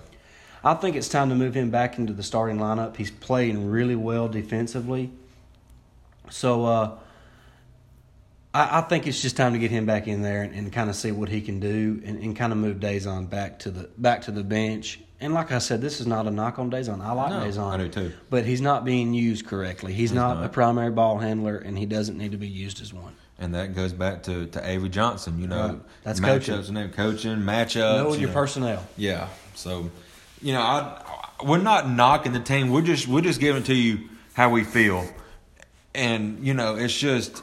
I 0.63 0.75
think 0.75 0.97
it's 0.97 1.09
time 1.09 1.29
to 1.31 1.35
move 1.35 1.55
him 1.55 1.71
back 1.71 1.99
into 1.99 2.13
the 2.13 2.23
starting 2.23 2.59
lineup. 2.59 2.97
He's 2.97 3.11
playing 3.11 3.69
really 3.69 3.97
well 3.97 4.29
defensively. 4.29 5.11
So 6.31 6.65
uh, 6.65 6.99
I, 8.57 8.79
I 8.79 8.81
think 8.83 9.07
it's 9.07 9.21
just 9.21 9.37
time 9.37 9.53
to 9.53 9.59
get 9.59 9.71
him 9.71 9.87
back 9.87 10.09
in 10.09 10.23
there 10.23 10.43
and, 10.43 10.55
and 10.55 10.73
kind 10.73 10.89
of 10.89 10.97
see 10.97 11.13
what 11.13 11.29
he 11.29 11.41
can 11.41 11.61
do 11.61 12.01
and, 12.05 12.23
and 12.23 12.35
kind 12.37 12.53
of 12.53 12.59
move 12.59 12.79
Dazon 12.79 13.29
back 13.29 13.59
to 13.61 13.71
the 13.71 13.89
back 13.99 14.23
to 14.23 14.31
the 14.31 14.43
bench. 14.45 15.01
And 15.21 15.33
like 15.35 15.51
I 15.53 15.59
said, 15.59 15.81
this 15.81 16.01
is 16.01 16.07
not 16.07 16.27
a 16.27 16.31
knock 16.31 16.59
on 16.59 16.71
Dazon. 16.71 17.01
I 17.03 17.13
like 17.13 17.31
No, 17.31 17.41
Dazon. 17.41 17.73
I 17.73 17.77
do 17.79 17.89
too. 17.89 18.13
But 18.31 18.45
he's 18.45 18.61
not 18.61 18.85
being 18.85 19.15
used 19.15 19.47
correctly. 19.47 19.93
He's, 19.95 20.13
not, 20.13 20.37
not. 20.39 20.45
a 20.45 20.49
primary 20.51 20.91
ball 20.91 21.19
handler, 21.19 21.57
and 21.57 21.77
he 21.79 21.87
doesn't 21.87 22.19
need 22.19 22.33
to 22.33 22.37
be 22.37 22.49
used 22.49 22.83
as 22.83 22.93
one. 22.93 23.15
And 23.39 23.55
that 23.55 23.75
goes 23.75 23.93
back 23.95 24.23
to, 24.25 24.47
to 24.49 24.67
Avery 24.69 24.91
Johnson, 24.91 25.39
you 25.41 25.47
know, 25.47 25.69
Right. 25.69 25.79
That's 26.05 26.21
matchups 26.21 26.47
coaching. 26.47 26.75
then 26.75 26.93
coaching, 26.93 27.37
matchups. 27.39 27.97
Knowing 27.97 28.15
you 28.15 28.21
your 28.21 28.29
know. 28.29 28.35
personnel. 28.35 28.87
Yeah. 28.99 29.29
So, 29.55 29.91
you 30.43 30.53
know, 30.53 30.61
I 30.63 31.03
we're 31.45 31.59
not 31.59 31.89
knocking 31.89 32.33
the 32.33 32.41
team. 32.41 32.71
We're 32.71 32.83
just 32.83 33.07
we're 33.09 33.21
just 33.23 33.41
giving 33.41 33.63
to 33.65 33.75
you 33.75 34.09
how 34.35 34.51
we 34.51 34.65
feel. 34.65 35.07
and 35.95 36.47
you 36.47 36.53
know 36.55 36.77
it's 36.77 36.97
just 36.97 37.43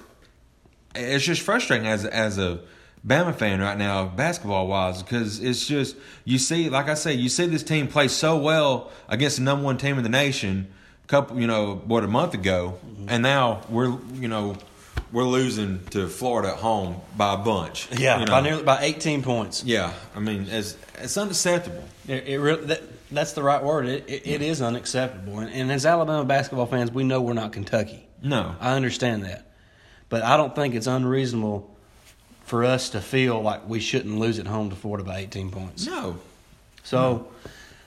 it's 0.95 1.25
just 1.25 1.41
frustrating 1.41 1.88
as 1.88 2.06
as 2.06 2.38
a 2.38 2.60
Bama 3.06 3.36
fan 3.36 3.60
right 3.60 3.77
now, 3.77 4.06
basketball 4.06 4.67
wise, 4.67 5.03
because 5.03 5.41
it's 5.41 5.67
just 5.67 5.97
you 6.23 6.38
see, 6.38 6.69
like 6.69 6.88
I 6.88 6.93
say, 6.93 7.13
you 7.13 7.27
see 7.27 7.47
this 7.47 7.63
team 7.63 7.88
play 7.88 8.08
so 8.08 8.38
well 8.38 8.91
against 9.10 9.38
the 9.38 9.43
number 9.43 9.65
one 9.65 9.77
team 9.77 9.97
in 9.97 10.03
the 10.03 10.10
nation, 10.10 10.71
a 11.03 11.08
couple, 11.08 11.39
you 11.39 11.47
know, 11.47 11.75
what 11.86 12.06
a 12.06 12.08
month 12.08 12.34
ago, 12.34 12.79
mm-hmm. 12.86 13.10
and 13.10 13.21
now 13.21 13.62
we're, 13.67 13.93
you 14.13 14.29
know, 14.29 14.56
we're 15.12 15.25
losing 15.25 15.84
to 15.88 16.08
Florida 16.08 16.49
at 16.49 16.60
home 16.60 17.01
by 17.17 17.34
a 17.34 17.38
bunch. 17.38 17.89
Yeah, 17.91 18.19
you 18.19 18.25
know? 18.25 18.32
by 18.32 18.41
nearly 18.41 18.63
by 18.63 18.82
18 18.82 19.21
points. 19.21 19.63
Yeah, 19.65 19.91
I 20.15 20.19
mean, 20.19 20.47
it's 20.49 20.77
it's 20.95 21.17
unacceptable. 21.17 21.84
It, 22.08 22.27
it 22.27 22.39
really, 22.39 22.65
that, 22.67 22.82
that's 23.12 23.34
the 23.34 23.43
right 23.43 23.63
word. 23.63 23.86
It, 23.86 24.06
it, 24.08 24.27
it 24.27 24.41
is 24.41 24.62
unacceptable. 24.62 25.39
And, 25.39 25.53
and 25.53 25.71
as 25.71 25.86
Alabama 25.86 26.25
basketball 26.25 26.65
fans, 26.65 26.91
we 26.91 27.03
know 27.03 27.21
we're 27.21 27.34
not 27.34 27.51
Kentucky. 27.51 28.08
No, 28.23 28.56
I 28.60 28.75
understand 28.75 29.25
that, 29.25 29.45
but 30.13 30.21
I 30.21 30.38
don't 30.38 30.54
think 30.54 30.76
it's 30.76 30.86
unreasonable 30.86 31.67
for 32.43 32.63
us 32.63 32.91
to 32.91 33.02
feel 33.02 33.41
like 33.41 33.67
we 33.67 33.80
shouldn't 33.80 34.19
lose 34.19 34.38
at 34.38 34.45
home 34.45 34.69
to 34.69 34.76
Florida 34.76 35.04
by 35.04 35.17
18 35.21 35.49
points. 35.49 35.88
No. 35.88 36.19
So 36.84 36.99
no. 37.02 37.28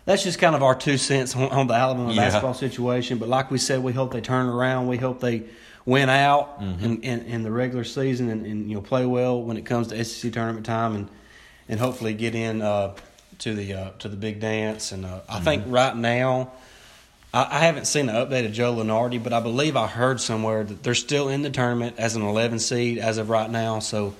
that's 0.06 0.24
just 0.24 0.40
kind 0.40 0.56
of 0.56 0.60
our 0.64 0.74
two 0.74 0.98
cents 0.98 1.36
on, 1.36 1.52
on 1.52 1.68
the 1.68 1.74
Alabama 1.74 2.12
yeah. 2.12 2.22
basketball 2.22 2.54
situation. 2.54 3.18
But 3.18 3.28
like 3.28 3.52
we 3.52 3.58
said, 3.58 3.80
we 3.80 3.92
hope 3.92 4.12
they 4.12 4.20
turn 4.20 4.48
around. 4.48 4.88
We 4.88 4.96
hope 4.96 5.20
they 5.20 5.44
win 5.84 6.08
out 6.08 6.60
mm-hmm. 6.60 6.84
in, 6.84 7.02
in, 7.02 7.20
in, 7.26 7.42
the 7.44 7.52
regular 7.52 7.84
season 7.84 8.28
and, 8.28 8.44
and, 8.44 8.68
you 8.68 8.74
know 8.74 8.82
play 8.82 9.06
well 9.06 9.40
when 9.40 9.56
it 9.56 9.64
comes 9.64 9.86
to 9.86 10.04
SEC 10.04 10.32
tournament 10.32 10.66
time 10.66 10.96
and 10.96 11.08
and 11.68 11.78
hopefully 11.78 12.12
get 12.12 12.34
in 12.34 12.60
uh, 12.60 12.96
to 13.38 13.54
the 13.54 13.72
uh, 13.72 13.90
to 14.00 14.08
the 14.08 14.16
big 14.16 14.40
dance. 14.40 14.90
And 14.90 15.04
uh, 15.04 15.20
mm-hmm. 15.20 15.30
I 15.30 15.38
think 15.42 15.62
right 15.68 15.96
now. 15.96 16.50
I, 17.34 17.58
haven't 17.58 17.84
seen 17.86 18.08
an 18.08 18.14
update 18.14 18.46
of 18.46 18.52
Joe 18.52 18.74
Lunardi, 18.74 19.22
but 19.22 19.34
I 19.34 19.40
believe 19.40 19.76
I 19.76 19.86
heard 19.86 20.22
somewhere 20.22 20.64
that 20.64 20.82
they're 20.82 20.94
still 20.94 21.28
in 21.28 21.42
the 21.42 21.50
tournament 21.50 21.96
as 21.98 22.16
an 22.16 22.22
11 22.22 22.60
seed 22.60 22.96
as 22.96 23.18
of 23.18 23.28
right 23.28 23.50
now. 23.50 23.80
So 23.80 24.14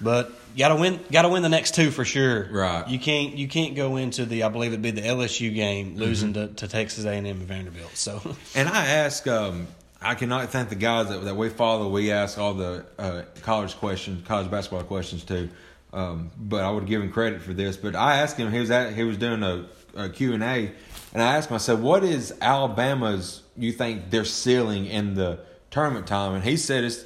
but 0.00 0.32
got 0.56 0.68
to 0.68 0.76
win. 0.76 1.00
Got 1.10 1.22
to 1.22 1.28
win 1.28 1.42
the 1.42 1.48
next 1.48 1.74
two 1.74 1.90
for 1.90 2.04
sure. 2.04 2.48
Right. 2.50 2.86
You 2.88 2.98
can't. 2.98 3.34
You 3.34 3.48
can't 3.48 3.74
go 3.74 3.96
into 3.96 4.26
the. 4.26 4.42
I 4.42 4.48
believe 4.48 4.72
it'd 4.72 4.82
be 4.82 4.90
the 4.90 5.02
LSU 5.02 5.54
game 5.54 5.96
losing 5.96 6.34
mm-hmm. 6.34 6.54
to, 6.54 6.66
to 6.66 6.68
Texas 6.68 7.04
A 7.04 7.12
and 7.12 7.26
M 7.26 7.38
and 7.38 7.48
Vanderbilt. 7.48 7.96
So. 7.96 8.20
And 8.54 8.68
I 8.68 8.86
ask. 8.86 9.26
Um, 9.26 9.66
I 10.00 10.14
cannot 10.14 10.50
thank 10.50 10.68
the 10.68 10.74
guys 10.74 11.08
that, 11.08 11.24
that 11.24 11.36
we 11.36 11.48
follow. 11.48 11.88
We 11.88 12.12
ask 12.12 12.38
all 12.38 12.52
the 12.52 12.84
uh, 12.98 13.22
college 13.42 13.74
questions, 13.76 14.26
college 14.26 14.50
basketball 14.50 14.84
questions 14.84 15.24
too. 15.24 15.48
Um, 15.92 16.30
but 16.38 16.62
I 16.62 16.70
would 16.70 16.86
give 16.86 17.00
him 17.00 17.10
credit 17.10 17.40
for 17.40 17.54
this. 17.54 17.78
But 17.78 17.96
I 17.96 18.18
asked 18.18 18.36
him. 18.36 18.52
He 18.52 18.60
was 18.60 18.70
at. 18.70 18.92
He 18.92 19.04
was 19.04 19.16
doing 19.16 19.42
a, 19.42 19.66
a 19.94 20.08
Q 20.10 20.34
and 20.34 20.42
A, 20.42 20.72
and 21.16 21.22
I 21.22 21.36
asked 21.38 21.48
him. 21.48 21.54
I 21.54 21.58
said, 21.58 21.80
"What 21.80 22.04
is 22.04 22.34
Alabama's? 22.42 23.40
You 23.56 23.72
think 23.72 24.10
their 24.10 24.26
ceiling 24.26 24.84
in 24.84 25.14
the 25.14 25.38
tournament 25.70 26.06
time?" 26.06 26.34
And 26.34 26.44
he 26.44 26.58
said 26.58 26.84
it's 26.84 27.04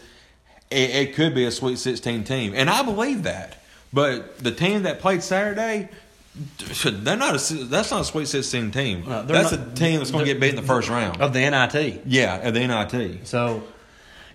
it, 0.68 0.90
it 0.90 1.14
could 1.14 1.32
be 1.32 1.44
a 1.44 1.52
Sweet 1.52 1.78
16 1.78 2.24
team, 2.24 2.52
and 2.56 2.68
I 2.68 2.82
believe 2.82 3.22
that. 3.22 3.62
But 3.92 4.38
the 4.38 4.50
team 4.50 4.82
that 4.82 4.98
played 4.98 5.22
Saturday, 5.22 5.90
they're 6.34 7.16
not 7.16 7.36
a 7.36 7.54
that's 7.54 7.92
not 7.92 8.00
a 8.00 8.04
Sweet 8.04 8.26
16 8.26 8.72
team. 8.72 9.04
No, 9.06 9.22
that's 9.22 9.52
not, 9.52 9.60
a 9.60 9.74
team 9.74 10.00
that's 10.00 10.10
going 10.10 10.24
to 10.24 10.32
get 10.32 10.40
beat 10.40 10.50
in 10.50 10.56
the 10.56 10.62
first 10.62 10.88
round 10.88 11.20
of 11.20 11.32
the 11.32 11.48
NIT. 11.48 12.02
Yeah, 12.04 12.48
of 12.48 12.54
the 12.54 12.66
NIT. 12.66 13.28
So 13.28 13.62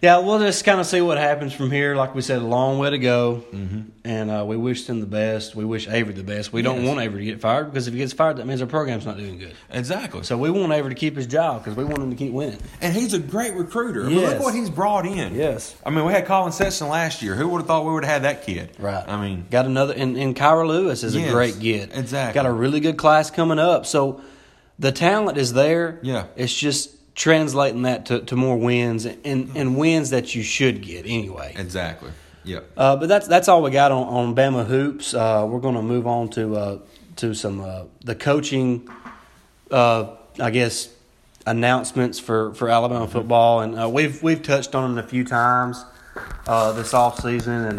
yeah, 0.06 0.20
we'll 0.20 0.38
just 0.38 0.64
kind 0.64 0.80
of 0.80 0.86
see 0.86 1.02
what 1.02 1.18
happens 1.18 1.52
from 1.52 1.72
here. 1.72 1.96
Like 1.96 2.14
we 2.14 2.22
said, 2.22 2.38
a 2.38 2.46
long 2.46 2.78
way 2.78 2.92
to 2.92 3.00
go, 3.00 3.44
mm-hmm. 3.52 3.90
and 4.04 4.30
uh, 4.30 4.46
we 4.46 4.56
wish 4.56 4.86
them 4.86 5.00
the 5.00 5.08
best. 5.08 5.56
We 5.56 5.66
wish 5.66 5.88
Avery 5.88 6.14
the 6.14 6.24
best. 6.24 6.54
We 6.54 6.62
yes. 6.62 6.72
don't 6.72 6.86
want 6.86 7.00
Avery 7.00 7.22
to 7.22 7.26
get 7.26 7.42
fired 7.42 7.72
because 7.72 7.88
if 7.88 7.94
he 7.96 8.02
gets 8.02 8.14
fired, 8.14 8.38
that 8.38 8.46
means 8.46 8.62
our 8.62 8.68
program's 8.68 9.08
not 9.08 9.18
doing 9.18 9.40
good. 9.40 9.56
Exactly. 9.72 10.22
So 10.22 10.38
we 10.38 10.52
want 10.52 10.72
Avery 10.74 10.94
to 10.94 11.00
keep 11.00 11.16
his 11.16 11.26
job 11.26 11.64
because 11.64 11.76
we 11.76 11.84
want 11.84 12.04
him 12.04 12.12
to 12.12 12.16
keep 12.16 12.34
winning. 12.34 12.60
And 12.82 12.94
he's 12.94 13.16
a 13.16 13.20
great 13.20 13.56
recruiter. 13.56 14.02
Yes. 14.02 14.10
I 14.12 14.14
mean, 14.14 14.30
look 14.30 14.40
what 14.42 14.54
he's 14.54 14.70
brought 14.70 15.08
in. 15.08 15.34
Yes. 15.34 15.76
I 15.84 15.90
mean, 15.90 16.06
we 16.06 16.14
had 16.14 16.28
Collin 16.28 16.52
Sexton 16.52 16.88
last 16.88 17.24
year. 17.24 17.34
Who 17.34 17.50
would 17.50 17.62
have 17.62 17.68
thought 17.68 17.84
we 17.84 17.92
would 17.92 18.06
have 18.06 18.14
had 18.14 18.24
that 18.26 18.46
kid? 18.46 18.76
Right. 18.78 19.04
I 19.08 19.20
mean, 19.20 19.48
got 19.50 19.66
another, 19.66 19.96
and, 19.96 20.16
and 20.18 20.36
Kira 20.36 20.68
Lewis 20.68 21.04
is 21.04 21.16
yes, 21.16 21.30
a 21.30 21.32
great 21.32 21.60
get. 21.60 21.98
Exactly. 21.98 22.36
Got 22.36 22.46
a 22.46 22.54
really 22.54 22.80
good 22.80 22.98
class 22.98 23.32
coming 23.32 23.58
up. 23.58 23.88
So 23.88 24.22
the 24.78 24.92
talent 24.92 25.40
is 25.40 25.54
there. 25.54 25.98
Yeah. 26.04 26.28
It's 26.36 26.56
just 26.56 26.95
translating 27.16 27.84
that 27.84 28.06
to, 28.08 28.20
to 28.22 28.36
more 28.36 28.58
wins 28.58 29.06
and, 29.06 29.52
and 29.56 29.78
wins 29.78 30.10
that 30.12 30.36
you 30.36 30.44
should 30.44 30.82
get 30.82 31.06
anyway. 31.06 31.54
Exactly. 31.58 32.12
Yep. 32.44 32.72
Uh, 32.78 32.96
but 32.98 33.10
that's 33.10 33.28
that's 33.28 33.48
all 33.48 33.64
we 33.64 33.72
got 33.72 33.92
on, 33.92 34.08
on 34.08 34.36
Bama 34.36 34.66
hoops. 34.66 35.14
Uh, 35.14 35.48
we're 35.50 35.60
going 35.60 35.76
to 35.76 35.82
move 35.82 36.06
on 36.06 36.30
to 36.32 36.56
uh, 36.56 36.80
to 37.16 37.34
some 37.34 37.60
uh, 37.62 37.86
the 38.04 38.14
coaching, 38.14 38.88
uh, 39.72 40.16
I 40.40 40.52
guess, 40.52 40.94
announcements 41.48 42.20
for, 42.20 42.54
for 42.54 42.70
Alabama 42.70 43.06
mm-hmm. 43.06 43.14
football, 43.14 43.62
and 43.62 43.80
uh, 43.80 43.90
we've 43.90 44.22
we've 44.22 44.44
touched 44.44 44.76
on 44.76 44.96
them 44.96 45.04
a 45.04 45.08
few 45.08 45.24
times 45.24 45.84
this 46.46 46.94
off 46.94 47.20
season, 47.20 47.66
and 47.66 47.78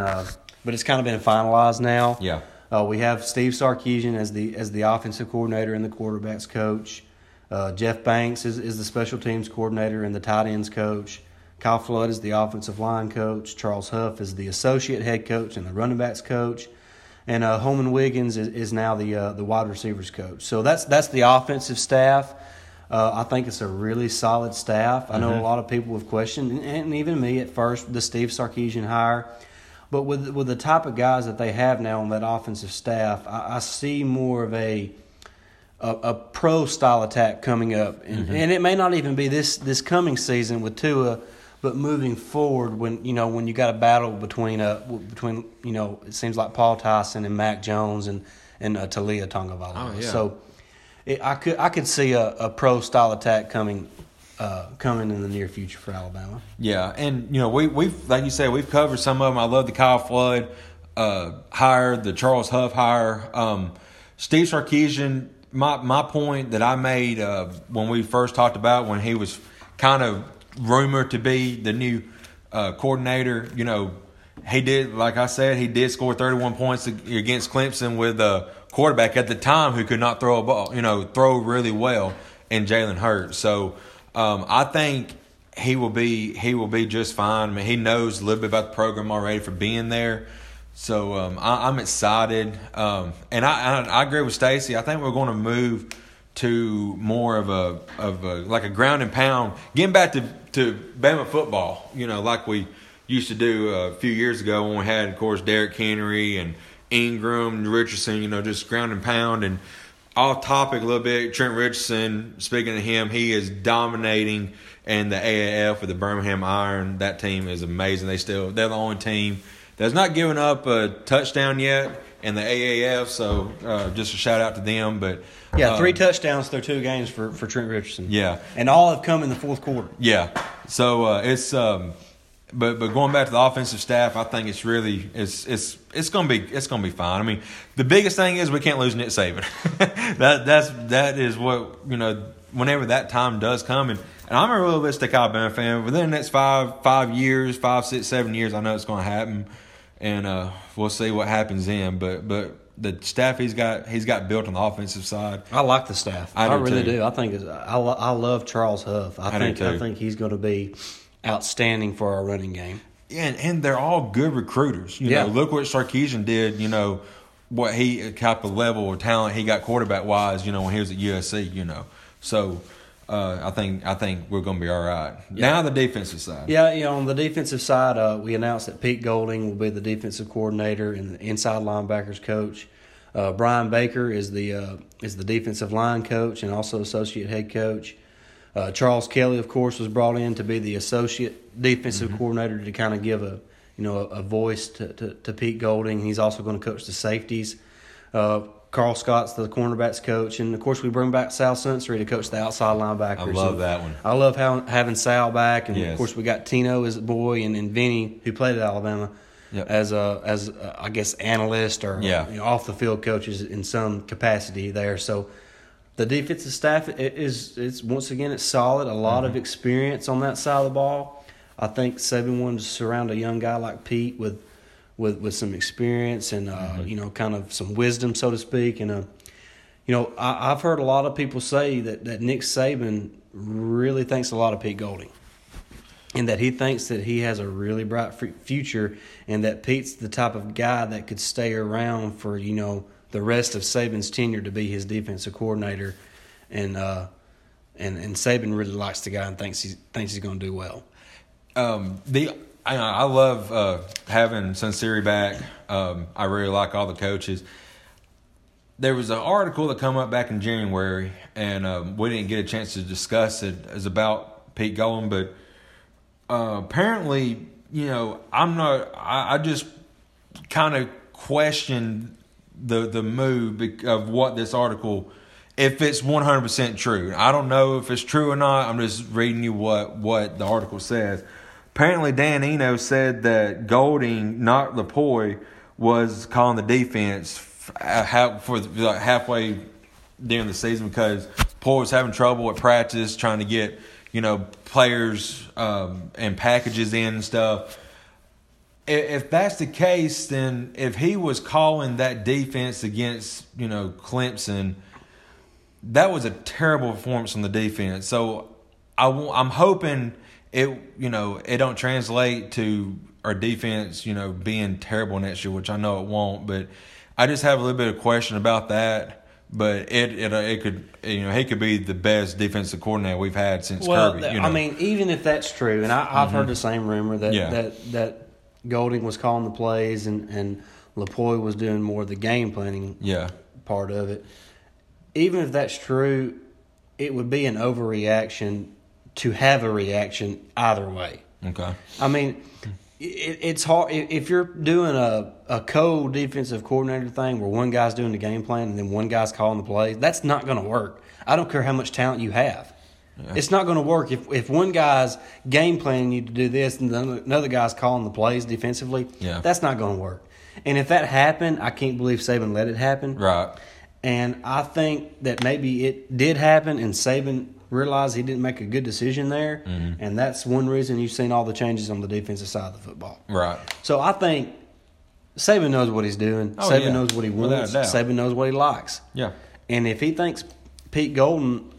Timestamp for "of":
0.99-1.05, 25.59-25.67, 30.87-30.95, 34.45-34.55, 59.23-59.33, 70.03-70.25, 97.39-97.49, 97.97-98.23, 105.09-105.17, 112.77-112.83, 168.45-168.53, 168.93-168.99, 189.39-189.49, 192.93-193.03, 200.55-200.61, 205.93-205.97, 219.31-219.37, 220.59-220.65, 227.35-227.53, 231.07-231.15, 234.53-234.61, 240.35-240.55, 243.55-243.63, 270.75-270.89, 273.85-274.09, 317.95-318.01, 332.03-332.09, 333.91-334.09, 372.69-372.73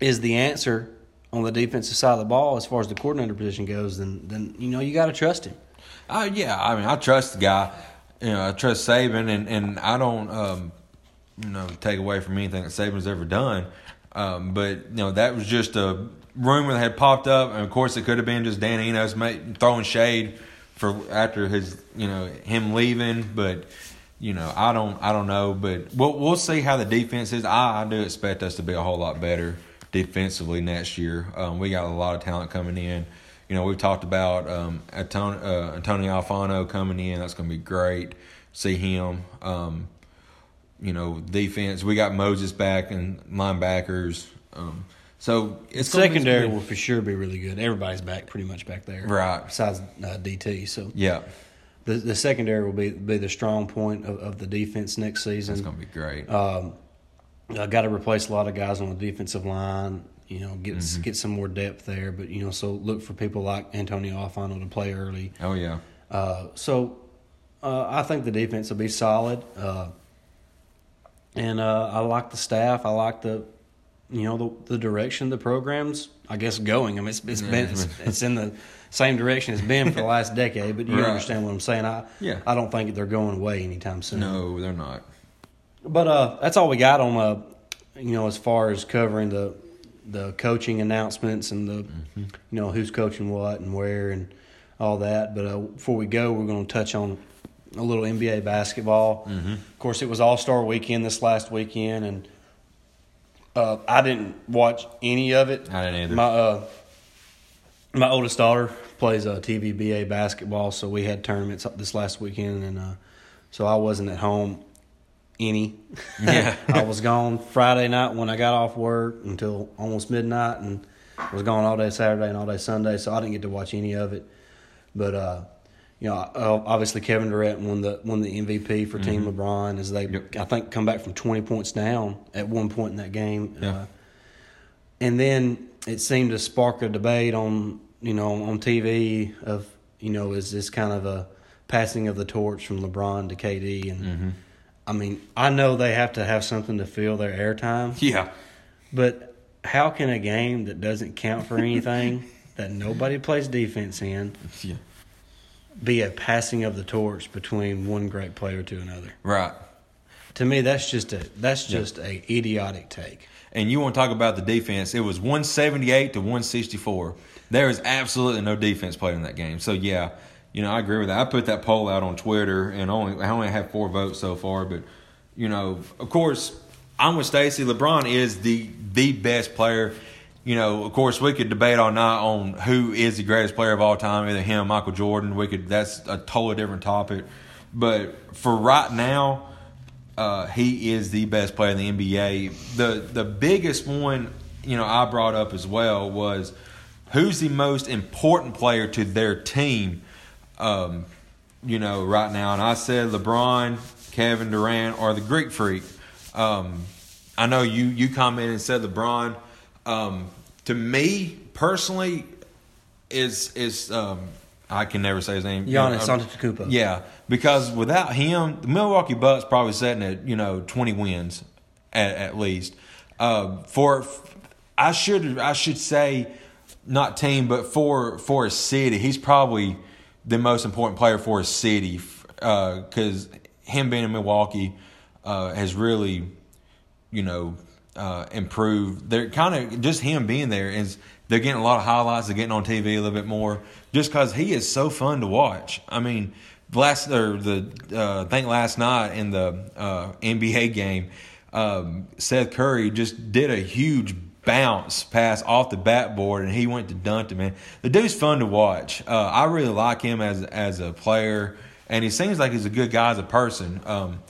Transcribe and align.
is 0.00 0.20
the 0.20 0.36
answer 0.36 0.88
on 1.32 1.42
the 1.42 1.52
defensive 1.52 1.96
side 1.96 2.12
of 2.14 2.18
the 2.20 2.24
ball 2.24 2.56
as 2.56 2.64
far 2.66 2.80
as 2.80 2.88
the 2.88 2.94
coordinator 2.94 3.34
position 3.34 3.64
goes, 3.66 3.98
then 3.98 4.22
then 4.28 4.54
you 4.58 4.68
know 4.70 4.80
you 4.80 4.94
got 4.94 5.06
to 5.06 5.12
trust 5.12 5.44
him. 5.44 5.54
Uh, 6.08 6.28
yeah, 6.32 6.60
I 6.60 6.74
mean, 6.76 6.84
I 6.84 6.96
trust 6.96 7.34
the 7.34 7.38
guy. 7.40 7.70
You 8.20 8.28
know, 8.28 8.48
I 8.48 8.52
trust 8.52 8.88
Saban, 8.88 9.28
and, 9.28 9.48
and 9.48 9.78
I 9.78 9.96
don't, 9.96 10.28
um, 10.30 10.72
you 11.42 11.48
know, 11.50 11.66
take 11.80 11.98
away 11.98 12.20
from 12.20 12.36
anything 12.36 12.62
that 12.64 12.70
Saban's 12.70 13.06
ever 13.06 13.24
done. 13.24 13.66
Um, 14.12 14.54
but 14.54 14.90
you 14.90 14.96
know, 14.96 15.12
that 15.12 15.34
was 15.34 15.46
just 15.46 15.76
a 15.76 16.08
rumor 16.34 16.72
that 16.72 16.78
had 16.78 16.96
popped 16.96 17.26
up, 17.26 17.52
and 17.52 17.62
of 17.62 17.70
course, 17.70 17.96
it 17.96 18.04
could 18.04 18.18
have 18.18 18.26
been 18.26 18.44
just 18.44 18.60
Dan 18.60 18.80
Enos 18.80 19.14
throwing 19.58 19.84
shade 19.84 20.38
for 20.74 20.96
after 21.10 21.48
his, 21.48 21.80
you 21.96 22.08
know, 22.08 22.26
him 22.26 22.74
leaving. 22.74 23.22
But 23.34 23.64
you 24.18 24.34
know, 24.34 24.52
I 24.56 24.72
don't, 24.72 25.00
I 25.02 25.12
don't 25.12 25.26
know, 25.26 25.54
but 25.54 25.94
we'll 25.94 26.18
we'll 26.18 26.36
see 26.36 26.60
how 26.60 26.76
the 26.76 26.84
defense 26.84 27.32
is. 27.32 27.44
I, 27.44 27.82
I 27.82 27.84
do 27.84 28.00
expect 28.00 28.42
us 28.42 28.56
to 28.56 28.62
be 28.62 28.72
a 28.72 28.82
whole 28.82 28.98
lot 28.98 29.20
better 29.20 29.56
defensively 29.92 30.60
next 30.60 30.98
year. 30.98 31.26
Um, 31.36 31.58
we 31.58 31.70
got 31.70 31.84
a 31.84 31.88
lot 31.88 32.14
of 32.14 32.22
talent 32.22 32.50
coming 32.50 32.76
in. 32.76 33.06
You 33.48 33.56
know, 33.56 33.64
we've 33.64 33.78
talked 33.78 34.04
about 34.04 34.48
um, 34.48 34.82
Antonio, 34.92 35.40
uh, 35.40 35.74
Antonio 35.74 36.20
Alfano 36.20 36.68
coming 36.68 37.00
in. 37.00 37.18
That's 37.18 37.34
going 37.34 37.48
to 37.48 37.56
be 37.56 37.60
great. 37.60 38.14
See 38.52 38.76
him. 38.76 39.24
Um, 39.42 39.88
you 40.80 40.92
know, 40.92 41.20
defense. 41.20 41.84
We 41.84 41.94
got 41.94 42.14
Moses 42.14 42.52
back 42.52 42.90
and 42.90 43.20
linebackers. 43.30 44.26
Um, 44.52 44.84
so 45.18 45.58
it's 45.70 45.90
Secondary 45.90 46.46
will 46.46 46.60
for 46.60 46.74
sure 46.74 47.02
be 47.02 47.14
really 47.14 47.38
good. 47.38 47.58
Everybody's 47.58 48.00
back, 48.00 48.26
pretty 48.26 48.46
much 48.46 48.66
back 48.66 48.86
there, 48.86 49.04
Right. 49.06 49.44
Besides 49.46 49.80
uh, 50.02 50.16
DT, 50.18 50.66
so 50.68 50.90
Yeah, 50.94 51.22
the 51.84 51.94
the 51.94 52.14
secondary 52.14 52.64
will 52.64 52.72
be 52.72 52.90
be 52.90 53.18
the 53.18 53.28
strong 53.28 53.66
point 53.66 54.06
of, 54.06 54.18
of 54.18 54.38
the 54.38 54.46
defense 54.46 54.96
next 54.98 55.24
season. 55.24 55.52
it's 55.54 55.60
going 55.62 55.76
to 55.76 55.80
be 55.80 55.92
great. 55.92 56.28
Um, 56.30 56.72
I 57.50 57.66
got 57.66 57.82
to 57.82 57.88
replace 57.92 58.28
a 58.28 58.32
lot 58.32 58.48
of 58.48 58.54
guys 58.54 58.80
on 58.80 58.88
the 58.90 58.94
defensive 59.10 59.44
line. 59.44 60.04
you 60.28 60.38
know, 60.40 60.54
get 60.54 60.76
Mm-hmm. 60.78 61.02
get 61.02 61.16
some 61.16 61.32
more 61.32 61.48
depth 61.48 61.84
there. 61.84 62.12
But 62.12 62.28
you 62.30 62.42
know, 62.44 62.50
so 62.50 62.70
look 62.72 63.02
for 63.02 63.12
people 63.12 63.42
like 63.42 63.74
Antonio 63.74 64.14
Alfano 64.16 64.58
to 64.60 64.66
play 64.66 64.94
early. 64.94 65.32
Oh 65.40 65.52
yeah. 65.54 65.80
Uh, 66.10 66.46
so 66.54 66.96
uh, 67.62 67.86
I 67.90 68.02
think 68.04 68.24
the 68.24 68.30
defense 68.30 68.70
will 68.70 68.78
be 68.78 68.88
solid, 68.88 69.44
uh, 69.56 69.88
and 71.36 71.60
uh, 71.60 71.90
I 71.92 72.00
like 72.00 72.30
the 72.30 72.36
staff. 72.36 72.84
I 72.84 72.90
like 72.90 73.22
the 73.22 73.44
you 74.10 74.22
know 74.24 74.36
the 74.36 74.72
the 74.74 74.78
direction 74.78 75.30
the 75.30 75.38
programs. 75.38 76.08
I 76.28 76.36
guess 76.36 76.58
going. 76.58 76.96
I 76.98 77.00
mean, 77.00 77.08
it's, 77.08 77.22
it's 77.26 77.42
been 77.42 77.68
it's, 77.70 77.88
it's 78.00 78.22
in 78.22 78.34
the 78.36 78.52
same 78.90 79.16
direction 79.16 79.54
it's 79.54 79.62
been 79.62 79.88
for 79.92 80.00
the 80.00 80.06
last 80.06 80.34
decade. 80.44 80.76
But 80.76 80.86
you 80.88 80.96
Right. 80.96 81.06
understand 81.06 81.44
what 81.44 81.50
I'm 81.52 81.60
saying. 81.60 81.84
I 81.84 82.04
Yeah. 82.20 82.38
I 82.46 82.54
don't 82.54 82.70
think 82.70 82.94
they're 82.94 83.06
going 83.06 83.36
away 83.38 83.62
anytime 83.64 84.02
soon. 84.02 84.20
No, 84.20 84.60
they're 84.60 84.72
not. 84.72 85.02
But 85.84 86.06
uh, 86.06 86.38
that's 86.42 86.56
all 86.56 86.68
we 86.68 86.76
got 86.76 87.00
on 87.00 87.16
uh, 87.16 87.42
you 87.96 88.12
know, 88.12 88.26
as 88.26 88.36
far 88.36 88.70
as 88.70 88.84
covering 88.84 89.28
the 89.30 89.54
the 90.06 90.32
coaching 90.32 90.80
announcements 90.80 91.50
and 91.52 91.68
the 91.68 91.86
you 92.16 92.26
know 92.50 92.70
who's 92.72 92.90
coaching 92.90 93.30
what 93.30 93.60
and 93.60 93.74
where 93.74 94.10
and 94.10 94.32
all 94.78 94.98
that. 94.98 95.34
But 95.34 95.46
uh, 95.46 95.58
before 95.58 95.96
we 95.96 96.06
go, 96.06 96.32
we're 96.32 96.46
going 96.46 96.66
to 96.66 96.72
touch 96.72 96.94
on 96.94 97.18
a 97.76 97.82
little 97.82 98.04
NBA 98.04 98.44
basketball. 98.44 99.28
Of 99.28 99.78
course, 99.78 100.02
it 100.02 100.08
was 100.08 100.20
All 100.20 100.36
Star 100.36 100.64
Weekend 100.64 101.04
this 101.04 101.22
last 101.22 101.50
weekend, 101.50 102.04
and 102.04 102.28
uh, 103.54 103.78
I 103.88 104.02
didn't 104.02 104.36
watch 104.48 104.86
any 105.02 105.34
of 105.34 105.50
it. 105.50 105.72
I 105.72 105.84
didn't 105.84 106.02
either. 106.02 106.14
My 106.14 106.24
uh, 106.24 106.64
my 107.92 108.08
oldest 108.08 108.38
daughter 108.38 108.68
plays 108.98 109.26
uh, 109.26 109.40
TVBA 109.40 110.08
basketball, 110.08 110.70
so 110.70 110.88
we 110.88 111.04
had 111.04 111.24
tournaments 111.24 111.66
this 111.76 111.94
last 111.94 112.20
weekend, 112.20 112.64
and 112.64 112.78
uh, 112.78 112.92
so 113.50 113.66
I 113.66 113.76
wasn't 113.76 114.10
at 114.10 114.18
home 114.18 114.62
any. 115.38 115.74
Yeah. 116.22 116.56
I 116.68 116.84
was 116.84 117.00
gone 117.00 117.38
Friday 117.38 117.88
night 117.88 118.14
when 118.14 118.30
I 118.30 118.36
got 118.36 118.54
off 118.54 118.76
work 118.76 119.20
until 119.24 119.70
almost 119.76 120.10
midnight, 120.10 120.58
and 120.58 120.86
was 121.32 121.42
gone 121.42 121.64
all 121.64 121.76
day 121.76 121.90
Saturday 121.90 122.28
and 122.28 122.36
all 122.36 122.46
day 122.46 122.58
Sunday, 122.58 122.96
so 122.96 123.12
I 123.12 123.20
didn't 123.20 123.32
get 123.32 123.42
to 123.42 123.48
watch 123.48 123.74
any 123.74 123.94
of 123.94 124.12
it. 124.12 124.24
But 124.94 125.14
uh, 125.14 125.42
you 126.00 126.08
know, 126.08 126.14
uh, 126.16 126.62
obviously 126.66 127.00
Kevin 127.02 127.28
Durant 127.30 127.60
won 127.60 127.82
the 127.82 128.00
won 128.04 128.20
the 128.22 128.40
MVP 128.40 128.88
for 128.90 128.98
Team 128.98 129.24
LeBron 129.30 129.78
as 129.78 129.92
they 129.92 130.06
Yep. 130.08 130.36
I 130.36 130.44
think 130.46 130.70
come 130.70 130.86
back 130.86 131.00
from 131.00 131.12
twenty 131.14 131.42
points 131.42 131.72
down 131.72 132.16
at 132.34 132.48
one 132.48 132.68
point 132.70 132.92
in 132.92 132.96
that 132.96 133.12
game. 133.12 133.56
Yeah. 133.60 133.68
Uh, 133.70 133.86
and 135.00 135.18
then 135.20 135.68
it 135.86 135.98
seemed 136.00 136.30
to 136.30 136.38
spark 136.38 136.82
a 136.82 136.88
debate 136.88 137.34
on 137.34 137.80
you 138.02 138.14
know 138.14 138.44
on 138.44 138.58
TV 138.60 139.34
of 139.42 139.66
you 139.98 140.10
know 140.10 140.32
is 140.32 140.50
this 140.50 140.70
kind 140.70 140.92
of 140.92 141.04
a 141.06 141.26
passing 141.68 142.08
of 142.08 142.16
the 142.16 142.24
torch 142.24 142.66
from 142.66 142.80
LeBron 142.80 143.28
to 143.28 143.36
KD 143.36 143.90
and 143.90 144.34
I 144.86 144.92
mean 144.92 145.20
I 145.36 145.50
know 145.50 145.76
they 145.76 145.94
have 145.94 146.14
to 146.14 146.24
have 146.24 146.44
something 146.44 146.78
to 146.78 146.86
fill 146.86 147.16
their 147.16 147.32
airtime 147.32 147.94
Yeah. 148.00 148.30
but 148.92 149.36
how 149.64 149.90
can 149.90 150.08
a 150.10 150.18
game 150.18 150.64
that 150.64 150.80
doesn't 150.80 151.16
count 151.16 151.46
for 151.46 151.58
anything 151.58 152.24
that 152.56 152.70
nobody 152.70 153.18
plays 153.18 153.46
defense 153.48 154.02
in 154.02 154.32
Yeah. 154.62 154.76
Be 155.82 156.02
a 156.02 156.10
passing 156.10 156.64
of 156.64 156.76
the 156.76 156.84
torch 156.84 157.32
between 157.32 157.86
one 157.86 158.08
great 158.08 158.34
player 158.34 158.62
to 158.62 158.80
another 158.80 159.12
Right. 159.22 159.52
to 160.34 160.44
me 160.44 160.60
that's 160.60 160.90
just 160.90 161.12
a 161.12 161.18
that's 161.36 161.68
Yeah. 161.70 161.78
just 161.80 161.98
a 161.98 162.22
idiotic 162.30 162.88
take 162.90 163.28
And 163.52 163.68
you 163.70 163.80
want 163.80 163.94
to 163.96 164.00
talk 164.00 164.10
about 164.12 164.36
the 164.36 164.42
defense? 164.42 164.94
It 164.94 165.00
was 165.00 165.18
178 165.18 166.12
to 166.12 166.20
164. 166.20 167.14
There 167.50 167.68
is 167.68 167.80
absolutely 167.84 168.42
no 168.42 168.54
defense 168.54 168.94
played 168.94 169.14
in 169.16 169.22
that 169.24 169.34
game. 169.34 169.58
So 169.58 169.72
yeah, 169.72 170.10
you 170.52 170.62
know 170.62 170.70
I 170.70 170.78
agree 170.78 170.98
with 170.98 171.08
that. 171.08 171.18
I 171.18 171.24
put 171.24 171.46
that 171.46 171.62
poll 171.62 171.88
out 171.88 172.04
on 172.04 172.14
Twitter, 172.14 172.70
and 172.70 172.90
only 172.92 173.20
I 173.24 173.30
only 173.30 173.48
have 173.48 173.72
four 173.72 173.88
votes 173.88 174.20
so 174.20 174.36
far. 174.36 174.64
But 174.64 174.82
you 175.36 175.48
know, 175.48 175.80
of 175.98 176.10
course, 176.10 176.52
I'm 176.96 177.16
with 177.16 177.26
Stacy. 177.26 177.64
LeBron 177.64 178.08
is 178.08 178.40
the 178.42 178.68
the 178.92 179.10
best 179.12 179.56
player. 179.56 179.94
You 180.42 180.54
know, 180.54 180.84
of 180.84 180.92
course, 180.94 181.20
we 181.20 181.34
could 181.34 181.50
debate 181.50 181.78
all 181.78 181.92
night 181.92 182.18
on 182.18 182.54
who 182.54 182.92
is 182.92 183.18
the 183.18 183.22
greatest 183.22 183.54
player 183.54 183.72
of 183.72 183.80
all 183.80 183.96
time, 183.96 184.28
either 184.28 184.40
him, 184.40 184.68
Michael 184.68 184.92
Jordan. 184.92 185.36
We 185.36 185.46
could. 185.46 185.68
That's 185.68 186.00
a 186.08 186.16
totally 186.16 186.56
different 186.56 186.82
topic. 186.82 187.24
But 187.74 188.36
for 188.36 188.56
right 188.56 188.90
now, 188.90 189.50
uh, 190.16 190.46
he 190.46 190.92
is 190.92 191.10
the 191.10 191.26
best 191.26 191.56
player 191.56 191.76
in 191.76 191.76
the 191.76 191.92
NBA. 191.92 192.76
The 192.76 193.00
the 193.12 193.24
biggest 193.24 193.86
one, 193.86 194.32
you 194.64 194.76
know, 194.76 194.84
I 194.84 195.04
brought 195.10 195.34
up 195.34 195.52
as 195.52 195.66
well 195.66 196.10
was 196.10 196.52
who's 197.12 197.40
the 197.40 197.48
most 197.48 197.88
important 197.88 198.54
player 198.54 198.86
to 198.88 199.04
their 199.04 199.40
team. 199.40 200.02
Um, 200.58 201.04
you 201.64 201.78
know, 201.78 202.04
right 202.04 202.32
now, 202.32 202.54
and 202.54 202.62
I 202.62 202.74
said 202.74 203.08
LeBron, 203.08 203.78
Kevin 204.12 204.50
Durant, 204.50 205.00
or 205.00 205.12
the 205.12 205.20
Greek 205.20 205.50
Freak. 205.50 205.82
Um, 206.34 206.84
I 207.36 207.46
know 207.46 207.62
you 207.62 207.84
you 207.84 208.08
commented 208.08 208.52
and 208.52 208.60
said 208.60 208.82
LeBron. 208.82 209.36
Um, 209.86 210.28
to 210.66 210.74
me 210.74 211.38
personally, 211.54 212.24
is 213.08 213.54
is 213.54 213.90
um, 213.90 214.20
I 214.68 214.84
can 214.84 215.02
never 215.02 215.20
say 215.20 215.34
his 215.34 215.44
name. 215.44 215.66
Giannis 215.66 216.08
Uh, 216.08 216.18
Antetokounmpo 216.18 216.66
yeah, 216.70 217.02
because 217.28 217.70
without 217.70 218.14
him, 218.14 218.58
the 218.60 218.68
Milwaukee 218.68 219.14
Bucks 219.14 219.44
probably 219.44 219.72
sitting 219.72 220.02
at 220.02 220.26
you 220.26 220.36
know 220.36 220.60
twenty 220.66 220.92
wins 220.92 221.44
at, 221.92 222.16
at 222.16 222.38
least. 222.38 222.74
Uh, 223.18 223.62
for 223.64 224.06
I 224.78 224.92
should 224.92 225.38
I 225.38 225.52
should 225.54 225.78
say 225.78 226.32
not 226.86 227.16
team, 227.16 227.48
but 227.48 227.66
for 227.66 228.18
for 228.18 228.46
a 228.46 228.50
city, 228.50 228.98
he's 228.98 229.18
probably 229.18 229.76
the 230.24 230.38
most 230.38 230.64
important 230.64 230.98
player 230.98 231.18
for 231.18 231.40
a 231.40 231.44
city 231.44 232.00
because 232.36 233.28
him 233.62 233.90
being 233.90 234.04
in 234.04 234.12
Milwaukee 234.12 234.72
uh, 235.24 235.52
has 235.54 235.74
really 235.74 236.28
you 237.10 237.22
know, 237.22 237.56
uh, 237.96 238.26
improve. 238.32 239.08
They're 239.08 239.30
kind 239.30 239.54
of 239.54 239.80
just 239.80 240.00
him 240.00 240.26
being 240.26 240.48
there 240.48 240.70
is 240.70 240.98
they're 241.28 241.38
getting 241.38 241.60
a 241.60 241.64
lot 241.64 241.78
of 241.78 241.84
highlights. 241.84 242.26
They're 242.26 242.36
getting 242.36 242.52
on 242.52 242.64
TV 242.64 242.86
a 242.86 243.00
little 243.00 243.12
bit 243.12 243.26
more 243.26 243.60
just 243.92 244.10
because 244.10 244.32
he 244.32 244.52
is 244.52 244.70
so 244.70 244.90
fun 244.90 245.20
to 245.20 245.26
watch. 245.26 245.80
I 245.88 246.00
mean, 246.00 246.34
last 246.72 247.08
or 247.08 247.36
the 247.36 247.70
uh, 247.92 248.46
last 248.46 248.78
night 248.78 249.12
in 249.16 249.30
the 249.30 249.70
uh, 249.76 250.12
NBA 250.22 250.72
game, 250.72 251.10
um, 251.52 252.08
Steph 252.18 252.50
Curry 252.52 252.90
just 252.90 253.32
did 253.32 253.50
a 253.50 253.56
huge 253.56 254.14
bounce 254.44 255.04
pass 255.04 255.42
off 255.42 255.70
the 255.70 255.76
backboard 255.76 256.44
and 256.44 256.52
he 256.52 256.66
went 256.66 256.88
to 256.88 256.94
dunk 256.94 257.30
it. 257.30 257.36
Man, 257.36 257.54
the 257.82 257.90
dude's 257.90 258.14
fun 258.14 258.38
to 258.38 258.46
watch. 258.46 259.02
Uh, 259.06 259.26
I 259.26 259.44
really 259.44 259.68
like 259.68 260.02
him 260.02 260.20
as 260.20 260.42
as 260.44 260.80
a 260.80 260.92
player, 260.92 261.56
and 261.88 262.02
he 262.04 262.10
seems 262.10 262.38
like 262.38 262.52
he's 262.52 262.64
a 262.64 262.70
good 262.70 262.90
guy 262.90 263.10
as 263.10 263.18
a 263.18 263.22
person. 263.22 263.80
Um, 263.84 264.20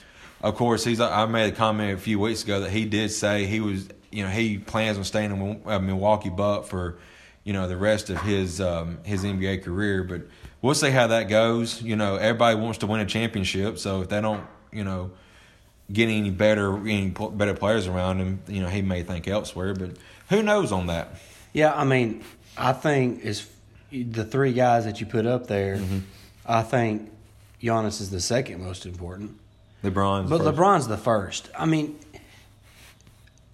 of 0.42 0.54
course, 0.56 0.84
he's. 0.84 1.00
I 1.00 1.26
made 1.26 1.52
a 1.52 1.56
comment 1.56 1.98
a 1.98 2.00
few 2.00 2.18
weeks 2.18 2.44
ago 2.44 2.60
that 2.60 2.70
he 2.70 2.84
did 2.84 3.10
say 3.10 3.46
he 3.46 3.60
was, 3.60 3.88
you 4.10 4.24
know, 4.24 4.30
he 4.30 4.58
plans 4.58 4.96
on 4.96 5.04
staying 5.04 5.30
in 5.32 5.62
uh, 5.66 5.78
Milwaukee 5.78 6.30
Buck 6.30 6.64
for, 6.64 6.98
you 7.44 7.52
know, 7.52 7.68
the 7.68 7.76
rest 7.76 8.10
of 8.10 8.20
his 8.22 8.60
um, 8.60 8.98
his 9.04 9.22
NBA 9.24 9.62
career. 9.62 10.02
But 10.02 10.22
we'll 10.62 10.74
see 10.74 10.90
how 10.90 11.08
that 11.08 11.24
goes. 11.24 11.82
You 11.82 11.96
know, 11.96 12.16
everybody 12.16 12.56
wants 12.56 12.78
to 12.78 12.86
win 12.86 13.00
a 13.00 13.06
championship, 13.06 13.78
so 13.78 14.02
if 14.02 14.08
they 14.08 14.20
don't, 14.20 14.44
you 14.72 14.84
know, 14.84 15.10
get 15.92 16.08
any 16.08 16.30
better, 16.30 16.76
any 16.78 17.10
better 17.10 17.54
players 17.54 17.86
around 17.86 18.18
him, 18.18 18.40
you 18.48 18.62
know, 18.62 18.68
he 18.68 18.82
may 18.82 19.02
think 19.02 19.28
elsewhere. 19.28 19.74
But 19.74 19.90
who 20.30 20.42
knows 20.42 20.72
on 20.72 20.86
that? 20.86 21.16
Yeah, 21.52 21.74
I 21.74 21.84
mean, 21.84 22.24
I 22.56 22.72
think 22.72 23.24
is 23.24 23.46
the 23.92 24.24
three 24.24 24.52
guys 24.52 24.84
that 24.84 25.00
you 25.00 25.06
put 25.06 25.26
up 25.26 25.48
there. 25.48 25.76
Mm-hmm. 25.76 25.98
I 26.46 26.62
think 26.62 27.10
Giannis 27.62 28.00
is 28.00 28.10
the 28.10 28.20
second 28.20 28.62
most 28.62 28.86
important, 28.86 29.38
LeBron, 29.82 30.28
but 30.28 30.42
LeBron's 30.42 30.88
the 30.88 30.98
first. 30.98 31.48
I 31.58 31.66
mean, 31.66 31.98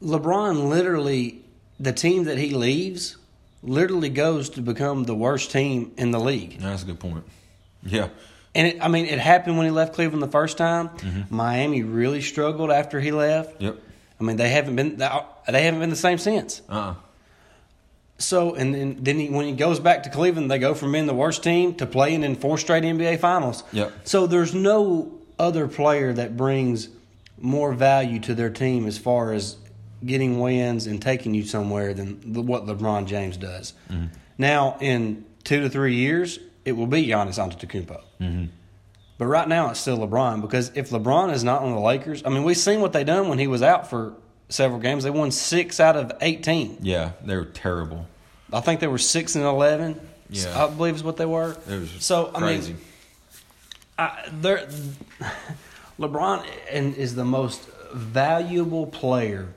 LeBron 0.02 0.68
literally, 0.68 1.42
the 1.78 1.92
team 1.92 2.24
that 2.24 2.38
he 2.38 2.50
leaves, 2.50 3.16
literally 3.62 4.08
goes 4.08 4.50
to 4.50 4.62
become 4.62 5.04
the 5.04 5.14
worst 5.14 5.50
team 5.50 5.92
in 5.96 6.10
the 6.10 6.20
league. 6.20 6.58
That's 6.60 6.82
a 6.82 6.86
good 6.86 7.00
point. 7.00 7.24
Yeah, 7.84 8.08
And 8.54 8.66
it, 8.66 8.78
I 8.82 8.88
mean, 8.88 9.06
it 9.06 9.18
happened 9.18 9.56
when 9.56 9.66
he 9.66 9.70
left 9.70 9.94
Cleveland 9.94 10.22
the 10.22 10.28
first 10.28 10.58
time. 10.58 10.88
Mm-hmm. 10.88 11.34
Miami 11.34 11.82
really 11.82 12.20
struggled 12.20 12.70
after 12.70 13.00
he 13.00 13.12
left. 13.12 13.60
yep. 13.60 13.78
I 14.18 14.24
mean, 14.24 14.36
they 14.36 14.48
haven't 14.48 14.76
been 14.76 14.96
they 14.96 15.62
haven't 15.62 15.80
been 15.80 15.90
the 15.90 15.96
same 15.96 16.18
since. 16.18 16.62
Uh. 16.68 16.72
uh 16.72 16.94
So, 18.18 18.54
and 18.54 18.74
then, 18.74 18.96
then 19.00 19.18
he, 19.18 19.28
when 19.28 19.44
he 19.44 19.52
goes 19.52 19.78
back 19.78 20.04
to 20.04 20.10
Cleveland, 20.10 20.50
they 20.50 20.58
go 20.58 20.74
from 20.74 20.92
being 20.92 21.06
the 21.06 21.14
worst 21.14 21.42
team 21.42 21.74
to 21.74 21.86
playing 21.86 22.24
in 22.24 22.34
four 22.34 22.56
straight 22.56 22.82
NBA 22.82 23.20
finals. 23.20 23.62
Yep. 23.72 23.92
So 24.04 24.26
there's 24.26 24.54
no 24.54 25.12
other 25.38 25.68
player 25.68 26.12
that 26.12 26.36
brings 26.36 26.88
more 27.38 27.72
value 27.72 28.18
to 28.20 28.34
their 28.34 28.50
team 28.50 28.86
as 28.86 28.98
far 28.98 29.32
as 29.32 29.56
getting 30.04 30.38
wins 30.38 30.86
and 30.86 31.00
taking 31.00 31.34
you 31.34 31.44
somewhere 31.44 31.94
than 31.94 32.32
the, 32.32 32.40
what 32.40 32.66
LeBron 32.66 33.06
James 33.06 33.36
does. 33.36 33.74
Mm-hmm. 33.90 34.06
Now, 34.38 34.76
in 34.80 35.24
two 35.44 35.60
to 35.62 35.68
three 35.68 35.94
years, 35.94 36.38
it 36.64 36.72
will 36.72 36.86
be 36.86 37.06
Giannis 37.06 37.38
Antetokounmpo. 37.38 38.00
Mm-hmm. 38.20 38.44
But 39.18 39.26
right 39.26 39.48
now, 39.48 39.70
it's 39.70 39.80
still 39.80 39.98
LeBron 39.98 40.42
because 40.42 40.70
if 40.74 40.90
LeBron 40.90 41.32
is 41.32 41.42
not 41.42 41.62
on 41.62 41.72
the 41.72 41.80
Lakers, 41.80 42.22
I 42.24 42.28
mean, 42.28 42.44
we've 42.44 42.56
seen 42.56 42.80
what 42.80 42.92
they 42.92 43.04
done 43.04 43.28
when 43.28 43.38
he 43.38 43.46
was 43.46 43.62
out 43.62 43.88
for 43.88 44.14
several 44.48 44.78
games. 44.78 45.04
They 45.04 45.10
won 45.10 45.30
six 45.30 45.80
out 45.80 45.96
of 45.96 46.12
eighteen. 46.20 46.78
Yeah, 46.82 47.12
they 47.24 47.36
were 47.36 47.46
terrible. 47.46 48.06
I 48.52 48.60
think 48.60 48.80
they 48.80 48.86
were 48.86 48.98
six 48.98 49.34
and 49.34 49.44
eleven. 49.44 49.98
Yeah. 50.28 50.64
I 50.64 50.68
believe 50.68 50.96
is 50.96 51.04
what 51.04 51.16
they 51.16 51.24
were. 51.24 51.56
It 51.68 51.80
was 51.80 51.90
so 52.00 52.26
crazy. 52.26 52.72
I 52.72 52.74
mean, 52.74 52.84
I, 53.98 54.28
they're, 54.40 54.66
LeBron 55.98 56.44
and 56.70 56.94
is 56.96 57.14
the 57.14 57.24
most 57.24 57.66
valuable 57.92 58.86
player 58.86 59.48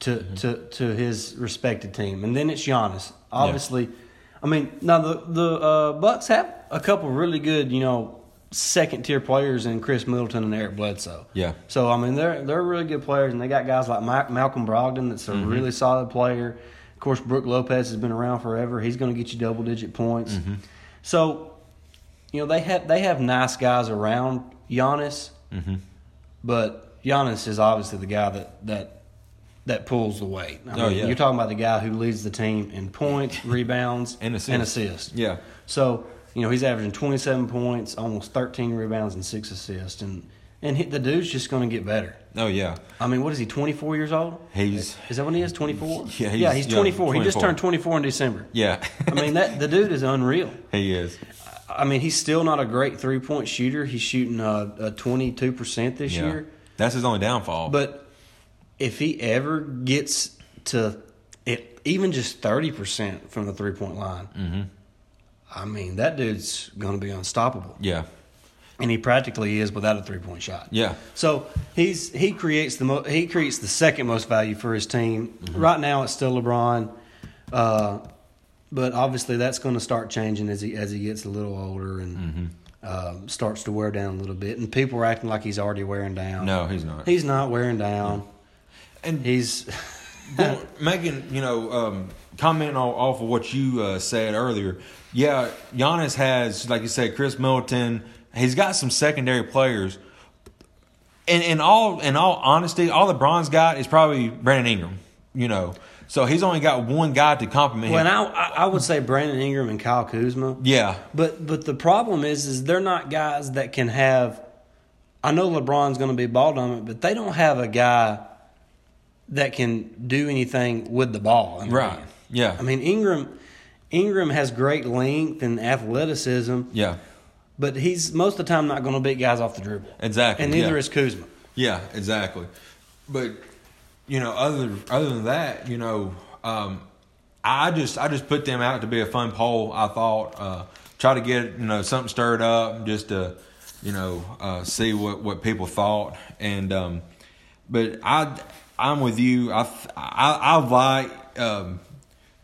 to, 0.00 0.22
to, 0.36 0.68
to 0.70 0.84
his 0.94 1.34
respected 1.36 1.92
team, 1.94 2.22
and 2.24 2.36
then 2.36 2.50
it's 2.50 2.62
Giannis. 2.64 3.12
Obviously, 3.32 3.88
I 4.42 4.46
mean 4.46 4.70
now 4.80 5.00
the 5.00 5.22
the 5.26 5.52
uh, 5.60 5.92
Bucks 5.94 6.28
have 6.28 6.54
a 6.70 6.78
couple 6.80 7.10
really 7.10 7.40
good 7.40 7.72
you 7.72 7.80
know 7.80 8.20
second 8.52 9.02
tier 9.02 9.20
players 9.20 9.66
in 9.66 9.80
Khris 9.80 10.06
Middleton 10.06 10.44
and 10.44 10.54
Eric 10.54 10.76
Bledsoe. 10.76 11.26
Yeah. 11.34 11.52
So 11.66 11.90
I 11.90 11.96
mean 11.98 12.14
they're 12.14 12.44
they're 12.44 12.62
really 12.62 12.84
good 12.84 13.02
players, 13.02 13.32
and 13.32 13.42
they 13.42 13.48
got 13.48 13.66
guys 13.66 13.88
like 13.88 14.02
Ma- 14.02 14.28
Malcolm 14.30 14.66
Brogdon 14.66 15.10
that's 15.10 15.28
a 15.28 15.32
Mm-hmm. 15.32 15.48
really 15.50 15.72
solid 15.72 16.10
player. 16.10 16.56
Of 16.94 17.00
course, 17.00 17.20
Brooke 17.20 17.46
Lopez 17.46 17.88
has 17.90 17.96
been 17.96 18.12
around 18.12 18.40
forever. 18.40 18.80
He's 18.80 18.96
going 18.96 19.12
to 19.14 19.20
get 19.20 19.32
you 19.32 19.38
double 19.38 19.62
digit 19.64 19.92
points. 19.94 20.34
Mm-hmm. 20.34 20.54
So, 21.02 21.52
you 22.32 22.40
know 22.40 22.46
they 22.46 22.60
have 22.60 22.88
they 22.88 23.00
have 23.00 23.20
nice 23.20 23.56
guys 23.56 23.88
around 23.88 24.42
Giannis, 24.70 25.30
Mm-hmm. 25.52 25.76
but 26.44 27.02
Giannis 27.02 27.48
is 27.48 27.58
obviously 27.58 27.98
the 27.98 28.06
guy 28.06 28.30
that 28.30 28.66
that 28.66 29.02
that 29.66 29.86
pulls 29.86 30.18
the 30.18 30.24
weight. 30.24 30.60
I 30.66 30.72
Oh, 30.80 30.88
mean, 30.88 30.98
yeah. 30.98 31.06
You're 31.06 31.14
talking 31.14 31.38
about 31.38 31.48
the 31.50 31.54
guy 31.54 31.78
who 31.78 31.92
leads 31.92 32.24
the 32.24 32.30
team 32.30 32.70
in 32.70 32.88
points, 32.90 33.44
rebounds, 33.44 34.16
And 34.20 34.34
assists. 34.34 34.48
And 34.48 34.62
assists. 34.62 35.12
Yeah. 35.14 35.36
So 35.66 36.06
you 36.34 36.42
know 36.42 36.50
he's 36.50 36.62
averaging 36.62 36.92
27 36.92 37.48
points, 37.48 37.94
almost 37.96 38.32
13 38.32 38.72
rebounds, 38.74 39.14
and 39.14 39.24
six 39.24 39.50
assists, 39.50 40.02
and 40.02 40.26
and 40.62 40.76
he, 40.76 40.84
the 40.84 40.98
dude's 40.98 41.30
just 41.30 41.50
going 41.50 41.68
to 41.68 41.74
get 41.74 41.84
better. 41.86 42.16
Oh 42.38 42.46
yeah. 42.46 42.76
I 43.00 43.06
mean, 43.06 43.22
what 43.22 43.32
is 43.32 43.38
he? 43.38 43.46
24 43.46 43.96
years 43.96 44.12
old? 44.12 44.40
He's 44.54 44.96
Is 45.08 45.16
that 45.18 45.24
what 45.24 45.34
he 45.34 45.42
is? 45.42 45.52
24? 45.52 46.06
Yeah, 46.18 46.30
he's 46.30 46.40
yeah, 46.40 46.52
he's 46.54 46.66
young, 46.66 46.76
24. 46.82 47.14
He 47.14 47.22
just 47.24 47.40
turned 47.40 47.58
24 47.58 47.96
in 47.98 48.02
December. 48.02 48.46
yeah. 48.52 48.82
I 49.06 49.12
mean, 49.12 49.34
that 49.34 49.58
the 49.58 49.68
dude 49.68 49.92
is 49.92 50.02
unreal. 50.02 50.50
he 50.72 50.94
is. 50.94 51.18
I 51.68 51.84
mean, 51.84 52.00
he's 52.00 52.16
still 52.16 52.44
not 52.44 52.60
a 52.60 52.64
great 52.64 52.98
three 52.98 53.18
point 53.20 53.48
shooter. 53.48 53.84
He's 53.84 54.00
shooting 54.00 54.40
a 54.40 54.92
22 54.96 55.52
percent 55.52 55.96
this 55.96 56.12
Yeah. 56.12 56.26
year. 56.26 56.48
That's 56.76 56.94
his 56.94 57.04
only 57.04 57.18
downfall. 57.18 57.70
But 57.70 58.06
if 58.78 58.98
he 58.98 59.20
ever 59.20 59.60
gets 59.60 60.36
to 60.66 61.02
it, 61.44 61.80
even 61.84 62.12
just 62.12 62.40
30 62.40 62.72
percent 62.72 63.30
from 63.30 63.46
the 63.46 63.52
three 63.52 63.72
point 63.72 63.96
line, 63.96 64.28
mm-hmm. 64.36 64.62
I 65.54 65.64
mean, 65.64 65.96
that 65.96 66.16
dude's 66.16 66.70
going 66.78 66.98
to 66.98 67.04
be 67.04 67.10
unstoppable. 67.10 67.76
Yeah. 67.80 68.04
And 68.80 68.90
he 68.90 68.98
practically 68.98 69.58
is 69.58 69.72
without 69.72 69.96
a 69.98 70.02
three 70.02 70.18
point 70.18 70.40
shot. 70.42 70.68
Yeah. 70.70 70.94
So 71.14 71.46
he's 71.74 72.12
he 72.12 72.30
creates 72.32 72.76
the 72.76 72.84
mo- 72.84 73.02
he 73.02 73.26
creates 73.26 73.58
the 73.58 73.66
second 73.66 74.06
most 74.06 74.28
value 74.28 74.54
for 74.54 74.72
his 74.72 74.86
team. 74.86 75.36
Right 75.52 75.80
now, 75.80 76.04
it's 76.04 76.12
still 76.12 76.40
LeBron, 76.40 76.88
uh, 77.52 77.98
but 78.70 78.92
obviously 78.92 79.36
that's 79.36 79.58
going 79.58 79.74
to 79.74 79.80
start 79.80 80.10
changing 80.10 80.48
as 80.48 80.60
he 80.60 80.76
as 80.76 80.92
he 80.92 81.00
gets 81.00 81.24
a 81.24 81.28
little 81.28 81.58
older 81.58 81.98
and 81.98 82.50
um, 82.84 83.28
starts 83.28 83.64
to 83.64 83.72
wear 83.72 83.90
down 83.90 84.14
a 84.14 84.18
little 84.20 84.36
bit. 84.36 84.58
And 84.58 84.70
people 84.70 85.00
are 85.00 85.04
acting 85.04 85.28
like 85.28 85.42
he's 85.42 85.58
already 85.58 85.82
wearing 85.82 86.14
down. 86.14 86.46
No, 86.46 86.66
he's 86.68 86.84
not. 86.84 87.06
he's 87.08 87.24
not 87.24 87.50
wearing 87.50 87.78
down. 87.78 88.28
and 89.02 89.26
He's 89.26 89.68
making 90.80 91.24
you 91.32 91.40
know 91.40 91.72
um, 91.72 92.08
comment 92.36 92.76
off 92.76 93.20
of 93.20 93.26
what 93.28 93.52
you 93.52 93.82
uh, 93.82 93.98
said 93.98 94.34
earlier. 94.34 94.78
Yeah, 95.12 95.48
Giannis 95.74 96.14
has, 96.14 96.68
like 96.70 96.82
you 96.82 96.88
said, 96.88 97.16
Khris 97.16 97.38
Middleton. 97.38 98.04
He's 98.38 98.54
got 98.54 98.76
some 98.76 98.90
secondary 98.90 99.42
players. 99.44 99.98
And 101.26 101.42
in 101.42 101.60
all 101.60 102.00
in 102.00 102.16
all 102.16 102.36
honesty, 102.36 102.88
all 102.90 103.12
LeBron's 103.12 103.48
got 103.50 103.78
is 103.78 103.86
probably 103.86 104.28
Brandon 104.30 104.72
Ingram. 104.72 104.98
You 105.34 105.46
know, 105.48 105.74
so 106.06 106.24
he's 106.24 106.42
only 106.42 106.60
got 106.60 106.86
one 106.86 107.12
guy 107.12 107.34
to 107.36 107.46
compliment 107.46 107.92
when 107.92 108.06
him. 108.06 108.12
I 108.12 108.24
I 108.24 108.52
I 108.56 108.66
would 108.66 108.82
say 108.82 108.98
Brandon 109.00 109.38
Ingram 109.38 109.68
and 109.68 109.78
Kyle 109.78 110.04
Kuzma. 110.06 110.56
yeah, 110.62 110.96
But 111.14 111.46
but 111.46 111.66
the 111.66 111.74
problem 111.74 112.24
is 112.24 112.46
is 112.46 112.64
they're 112.64 112.80
not 112.80 113.10
guys 113.10 113.52
that 113.52 113.72
can 113.72 113.88
have. 113.88 114.40
I 115.22 115.32
know 115.32 115.50
LeBron's 115.50 115.98
going 115.98 116.10
to 116.10 116.16
be 116.16 116.26
ball 116.26 116.54
dominant, 116.54 116.86
but 116.86 117.00
they 117.02 117.12
don't 117.12 117.34
have 117.34 117.58
a 117.58 117.68
guy 117.68 118.20
that 119.30 119.52
can 119.52 120.06
do 120.08 120.28
anything 120.30 120.92
with 120.92 121.12
the 121.12 121.18
ball. 121.18 121.66
right. 121.68 121.90
hand. 121.98 122.08
Yeah, 122.30 122.56
I 122.58 122.62
mean 122.62 122.80
Ingram. 122.80 123.38
Ingram 123.90 124.30
has 124.30 124.50
great 124.50 124.84
length 124.86 125.42
and 125.42 125.58
athleticism, 125.58 126.62
yeah, 126.72 126.96
but 127.58 127.76
he's 127.76 128.12
most 128.12 128.38
of 128.38 128.46
the 128.46 128.52
time 128.52 128.66
not 128.68 128.82
going 128.82 128.94
to 128.94 129.00
beat 129.00 129.16
guys 129.16 129.40
off 129.40 129.56
the 129.56 129.62
dribble. 129.62 129.88
exactly. 130.00 130.44
And 130.44 130.52
neither 130.52 130.72
yeah. 130.72 130.78
is 130.78 130.88
Kuzma. 130.88 131.26
Yeah, 131.54 131.80
exactly. 131.92 132.46
But 133.08 133.32
you 134.06 134.20
know, 134.20 134.32
other 134.32 134.70
other 134.90 135.08
than 135.08 135.24
that, 135.24 135.68
you 135.68 135.76
know, 135.76 136.14
um, 136.44 136.80
I 137.42 137.70
just 137.70 137.98
I 137.98 138.08
just 138.08 138.28
put 138.28 138.44
them 138.44 138.60
out 138.60 138.82
to 138.82 138.86
be 138.86 139.00
a 139.00 139.06
fun 139.06 139.32
poll. 139.32 139.72
I 139.72 139.88
thought 139.88 140.34
uh, 140.38 140.64
try 140.98 141.14
to 141.14 141.20
get 141.20 141.58
you 141.58 141.66
know 141.66 141.82
something 141.82 142.08
stirred 142.08 142.42
up, 142.42 142.86
just 142.86 143.08
to 143.08 143.36
you 143.82 143.92
know 143.92 144.24
uh, 144.40 144.64
see 144.64 144.92
what 144.92 145.22
what 145.22 145.42
people 145.42 145.66
thought. 145.66 146.16
And 146.38 146.72
um, 146.72 147.02
but 147.68 147.98
I 148.02 148.40
I'm 148.78 149.00
with 149.00 149.18
you. 149.18 149.52
I 149.52 149.68
I, 149.96 150.38
I 150.40 150.56
like 150.56 151.38
um, 151.40 151.80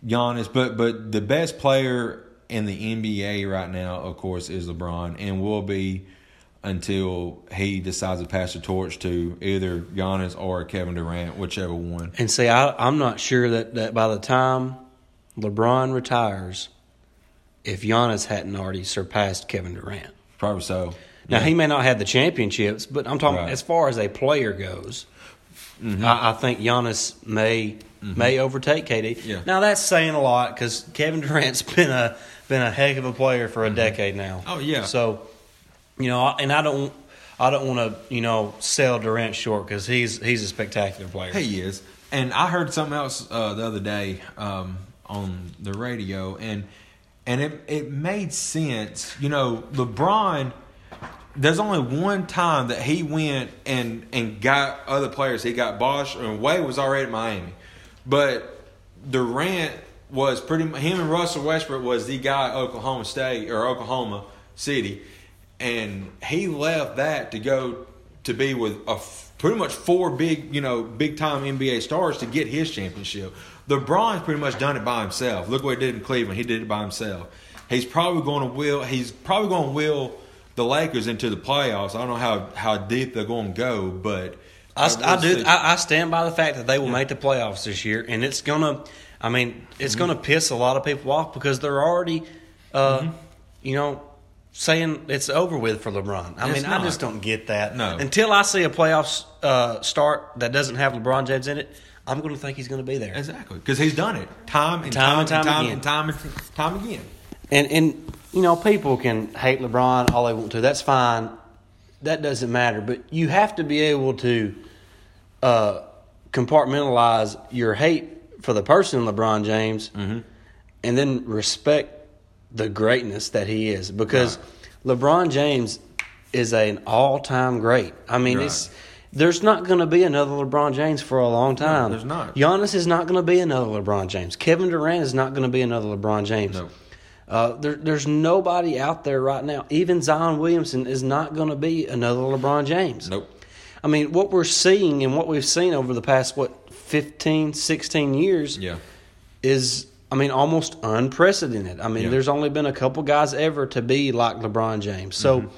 Giannis, 0.04 0.52
but 0.52 0.76
but 0.76 1.12
the 1.12 1.20
best 1.20 1.58
player 1.58 2.24
in 2.55 2.64
the 2.66 2.94
NBA 2.96 3.50
right 3.50 3.70
now, 3.70 3.96
of 4.00 4.16
course, 4.16 4.48
is 4.48 4.68
LeBron, 4.68 5.16
and 5.18 5.42
will 5.42 5.62
be 5.62 6.07
until 6.62 7.42
he 7.52 7.80
decides 7.80 8.22
to 8.22 8.26
pass 8.26 8.55
the 8.55 8.61
torch 8.61 8.98
to 9.00 9.36
either 9.42 9.80
Giannis 9.80 10.38
or 10.40 10.64
Kevin 10.64 10.94
Durant, 10.94 11.36
whichever 11.36 11.74
one. 11.74 12.12
And 12.16 12.30
see, 12.30 12.48
I, 12.48 12.74
I'm 12.78 12.96
not 12.98 13.20
sure 13.20 13.50
that, 13.50 13.74
that 13.74 13.92
by 13.92 14.09
the 14.09 14.18
time 14.18 14.76
LeBron 15.36 15.92
retires, 15.92 16.70
if 17.64 17.82
Giannis 17.82 18.26
hadn't 18.26 18.57
already 18.57 18.84
surpassed 18.84 19.48
Kevin 19.48 19.74
Durant. 19.74 20.09
Probably 20.38 20.62
so. 20.62 20.94
Now 21.28 21.38
Yeah. 21.38 21.44
he 21.44 21.55
may 21.55 21.66
not 21.66 21.84
have 21.84 21.98
the 21.98 22.05
championships, 22.07 22.86
but 22.86 23.07
I'm 23.07 23.18
talking 23.18 23.38
Right. 23.40 23.50
as 23.52 23.61
far 23.62 23.88
as 23.88 23.98
a 23.98 24.09
player 24.09 24.52
goes. 24.52 25.07
I, 25.84 26.30
I 26.30 26.32
think 26.32 26.61
Giannis 26.61 27.14
may 27.26 27.76
may 28.00 28.38
overtake 28.38 28.84
KD. 28.86 29.16
Mm-hmm. 29.16 29.28
Yeah. 29.30 29.40
Now 29.46 29.61
that's 29.61 29.80
saying 29.80 30.14
a 30.14 30.20
lot 30.20 30.55
because 30.55 30.84
Kevin 30.92 31.20
Durant's 31.20 31.62
been 31.62 31.90
a 31.90 32.16
been 32.49 32.62
a 32.62 32.70
heck 32.70 32.97
of 32.97 33.05
a 33.05 33.12
player 33.12 33.49
for 33.49 33.64
a 33.64 33.70
decade 33.70 34.16
now. 34.16 34.42
Oh, 34.47 34.59
yeah. 34.59 34.84
So, 34.84 35.26
you 35.99 36.09
know, 36.09 36.26
and 36.38 36.53
I 36.53 36.62
don't 36.62 36.92
I 37.38 37.51
don't 37.51 37.66
want 37.66 37.78
to 37.92 38.14
you 38.14 38.20
know 38.20 38.55
sell 38.61 38.99
Durant 38.99 39.34
short 39.34 39.66
because 39.66 39.86
he's 39.86 40.22
he's 40.22 40.42
a 40.42 40.47
spectacular 40.47 41.11
player. 41.11 41.32
He 41.32 41.61
is. 41.61 41.82
And 42.12 42.32
I 42.32 42.49
heard 42.49 42.72
something 42.72 42.95
else 42.95 43.26
uh, 43.30 43.55
the 43.55 43.66
other 43.66 43.80
day 43.80 44.20
um, 44.38 44.78
on 45.07 45.51
the 45.61 45.72
radio, 45.72 46.36
and 46.36 46.64
and 47.26 47.40
it 47.40 47.61
it 47.66 47.90
made 47.90 48.32
sense. 48.32 49.16
You 49.20 49.28
know, 49.28 49.64
LeBron. 49.72 50.53
There's 51.36 51.59
only 51.59 51.99
one 51.99 52.28
time 52.28 52.68
that 52.68 52.80
he 52.80 53.03
went 53.03 53.51
and 53.66 54.07
and 54.12 54.40
got 54.40 54.86
other 54.86 55.09
players. 55.09 55.42
He 55.42 55.53
got 55.53 55.80
Bosh 55.80 56.14
and 56.14 56.40
Wade 56.40 56.64
was 56.64 56.78
already 56.78 57.07
at 57.07 57.11
Miami, 57.11 57.53
but 58.07 58.62
Durant 59.11 59.72
was 60.14 60.40
pretty. 60.40 60.64
Him 60.64 61.00
and 61.00 61.10
Russell 61.10 61.44
Westbrook 61.44 61.82
was 61.82 62.06
the 62.06 62.18
guy 62.18 62.48
at 62.48 62.54
Oklahoma 62.54 63.04
State 63.04 63.50
or 63.50 63.66
Oklahoma 63.66 64.24
City, 64.54 65.02
and 65.60 66.10
he 66.24 66.46
left 66.46 66.96
that 66.96 67.32
to 67.32 67.38
go 67.38 67.86
to 68.24 68.32
be 68.32 68.54
with 68.54 68.78
a 68.88 68.98
pretty 69.38 69.58
much 69.58 69.74
four 69.74 70.10
big, 70.10 70.54
you 70.54 70.60
know, 70.60 70.82
big 70.82 71.16
time 71.16 71.42
NBA 71.42 71.82
stars 71.82 72.18
to 72.18 72.26
get 72.26 72.46
his 72.46 72.70
championship. 72.70 73.34
LeBron's 73.68 74.22
pretty 74.22 74.40
much 74.40 74.58
done 74.58 74.76
it 74.76 74.84
by 74.84 75.02
himself. 75.02 75.48
Look 75.48 75.62
what 75.62 75.78
he 75.78 75.86
did 75.86 75.94
in 75.96 76.00
Cleveland. 76.00 76.38
He 76.38 76.44
did 76.44 76.62
it 76.62 76.68
by 76.68 76.80
himself. 76.80 77.28
He's 77.68 77.84
probably 77.84 78.22
going 78.22 78.48
to 78.48 78.54
will. 78.54 78.82
He's 78.82 79.10
probably 79.10 79.48
going 79.48 79.68
to 79.68 79.72
will 79.72 80.18
the 80.54 80.64
Lakers 80.64 81.06
into 81.06 81.30
the 81.30 81.36
playoffs. 81.36 81.94
I 81.94 81.98
don't 81.98 82.08
know 82.08 82.16
how 82.16 82.48
how 82.54 82.76
deep 82.76 83.14
they're 83.14 83.24
going 83.24 83.52
to 83.52 83.58
go, 83.58 83.90
but 83.90 84.36
I, 84.76 84.94
I 85.02 85.14
would 85.14 85.22
do. 85.22 85.44
I, 85.46 85.72
I 85.72 85.76
stand 85.76 86.10
by 86.10 86.24
the 86.24 86.30
fact 86.30 86.56
that 86.56 86.66
they 86.66 86.78
will 86.78 86.88
make 86.88 87.08
the 87.08 87.14
playoffs 87.14 87.64
this 87.64 87.84
year, 87.84 88.04
and 88.06 88.24
it's 88.24 88.42
gonna. 88.42 88.84
I 89.20 89.28
mean, 89.28 89.66
it's 89.78 89.94
gonna 89.94 90.14
piss 90.16 90.50
a 90.50 90.56
lot 90.56 90.76
of 90.76 90.84
people 90.84 91.10
off 91.12 91.32
because 91.34 91.60
they're 91.60 91.82
already, 91.82 92.22
uh, 92.72 93.08
you 93.62 93.74
know, 93.74 94.02
saying 94.52 95.06
it's 95.08 95.28
over 95.28 95.56
with 95.58 95.82
for 95.82 95.90
LeBron. 95.90 96.38
I 96.38 96.50
It's 96.50 96.62
mean, 96.62 96.70
I 96.72 96.82
just 96.82 97.00
don't 97.00 97.20
get 97.20 97.46
that. 97.48 97.76
No. 97.76 97.96
Until 97.96 98.32
I 98.32 98.42
see 98.42 98.62
a 98.64 98.70
playoffs 98.70 99.24
uh, 99.42 99.80
start 99.82 100.32
that 100.36 100.52
doesn't 100.52 100.76
have 100.76 100.92
LeBron 100.92 101.26
James 101.26 101.48
in 101.48 101.58
it, 101.58 101.74
I'm 102.06 102.20
going 102.20 102.34
to 102.34 102.40
think 102.40 102.56
he's 102.56 102.68
going 102.68 102.84
to 102.84 102.86
be 102.86 102.98
there. 102.98 103.14
Exactly, 103.16 103.58
because 103.58 103.78
he's 103.78 103.94
done 103.94 104.16
it 104.16 104.28
time 104.46 104.82
and 104.82 104.92
Time 104.92 104.92
time, 104.92 105.18
and 105.20 105.28
time 105.28 105.38
and 105.38 105.46
time 105.46 105.60
again. 105.64 105.72
and 105.72 105.82
time 105.82 106.08
and 106.10 106.54
time 106.54 106.84
again. 106.84 107.04
And 107.50 107.70
and 107.72 108.12
you 108.32 108.42
know, 108.42 108.56
people 108.56 108.96
can 108.96 109.32
hate 109.34 109.60
LeBron 109.60 110.10
all 110.12 110.26
they 110.26 110.34
want 110.34 110.52
to. 110.52 110.60
That's 110.60 110.82
fine. 110.82 111.30
That 112.02 112.20
doesn't 112.20 112.50
matter. 112.52 112.80
But 112.80 113.00
you 113.12 113.28
have 113.28 113.56
to 113.56 113.64
be 113.64 113.80
able 113.80 114.14
to 114.14 114.54
uh, 115.42 115.80
compartmentalize 116.32 117.38
your 117.50 117.74
hate 117.74 118.04
for 118.45 118.53
the 118.53 118.62
person 118.62 119.01
LeBron 119.07 119.45
James, 119.45 119.90
and 119.95 120.22
then 120.82 121.24
respect 121.26 122.07
the 122.53 122.68
greatness 122.68 123.30
that 123.30 123.47
he 123.47 123.70
is. 123.70 123.90
Because 123.90 124.38
LeBron 124.84 125.30
James 125.30 125.78
is 126.32 126.53
an 126.53 126.82
all-time 126.86 127.59
great. 127.61 127.95
I 128.09 128.18
mean, 128.18 128.38
Right. 128.38 128.47
it's. 128.47 128.70
There's 129.16 129.45
not 129.45 129.62
going 129.64 129.78
to 129.78 129.86
be 129.86 130.03
another 130.03 130.32
LeBron 130.32 130.74
James 130.74 131.01
for 131.01 131.20
a 131.20 131.28
long 131.28 131.55
time. 131.55 131.92
there's 131.92 132.05
not. 132.05 132.34
Giannis 132.34 132.74
is 132.74 132.84
not 132.88 133.07
going 133.07 133.14
to 133.14 133.22
be 133.22 133.38
another 133.38 133.66
LeBron 133.66 134.09
James. 134.09 134.34
Kevin 134.34 134.70
Durant 134.70 135.03
is 135.05 135.14
not 135.14 135.34
going 135.34 135.45
to 135.45 135.49
be 135.49 135.62
another 135.62 135.86
LeBron 135.97 136.24
James. 136.26 136.59
No. 136.59 136.68
Uh, 137.28 137.53
there, 137.53 137.76
there's 137.76 138.09
nobody 138.09 138.80
out 138.80 139.05
there 139.05 139.20
right 139.20 139.45
now. 139.45 139.66
Even 139.70 140.03
Zion 140.03 140.38
Williamson 140.38 140.88
is 140.88 141.05
not 141.05 141.32
going 141.32 141.49
to 141.49 141.55
be 141.57 141.86
another 141.86 142.20
LeBron 142.22 142.66
James. 142.66 143.09
Nope. 143.09 143.30
I 143.84 143.86
mean, 143.86 144.11
what 144.11 144.32
we're 144.32 144.42
seeing 144.45 145.05
and 145.05 145.16
what 145.16 145.28
we've 145.28 145.45
seen 145.45 145.74
over 145.74 145.95
the 145.95 146.03
past 146.03 146.36
what 146.36 146.63
15, 146.85 147.53
16 147.55 148.14
years 148.14 148.59
Yeah. 148.59 148.76
is 149.43 149.87
I 150.12 150.16
mean 150.16 150.30
almost 150.30 150.76
unprecedented. 150.82 151.80
I 151.80 151.89
mean, 151.89 152.05
Yeah. 152.05 152.11
there's 152.11 152.28
only 152.28 152.49
been 152.51 152.66
a 152.66 152.72
couple 152.72 153.03
guys 153.03 153.35
ever 153.35 153.66
to 153.68 153.82
be 153.82 154.12
like 154.12 154.37
LeBron 154.37 154.80
James. 154.80 155.16
So 155.16 155.41
Mm-hmm. 155.41 155.49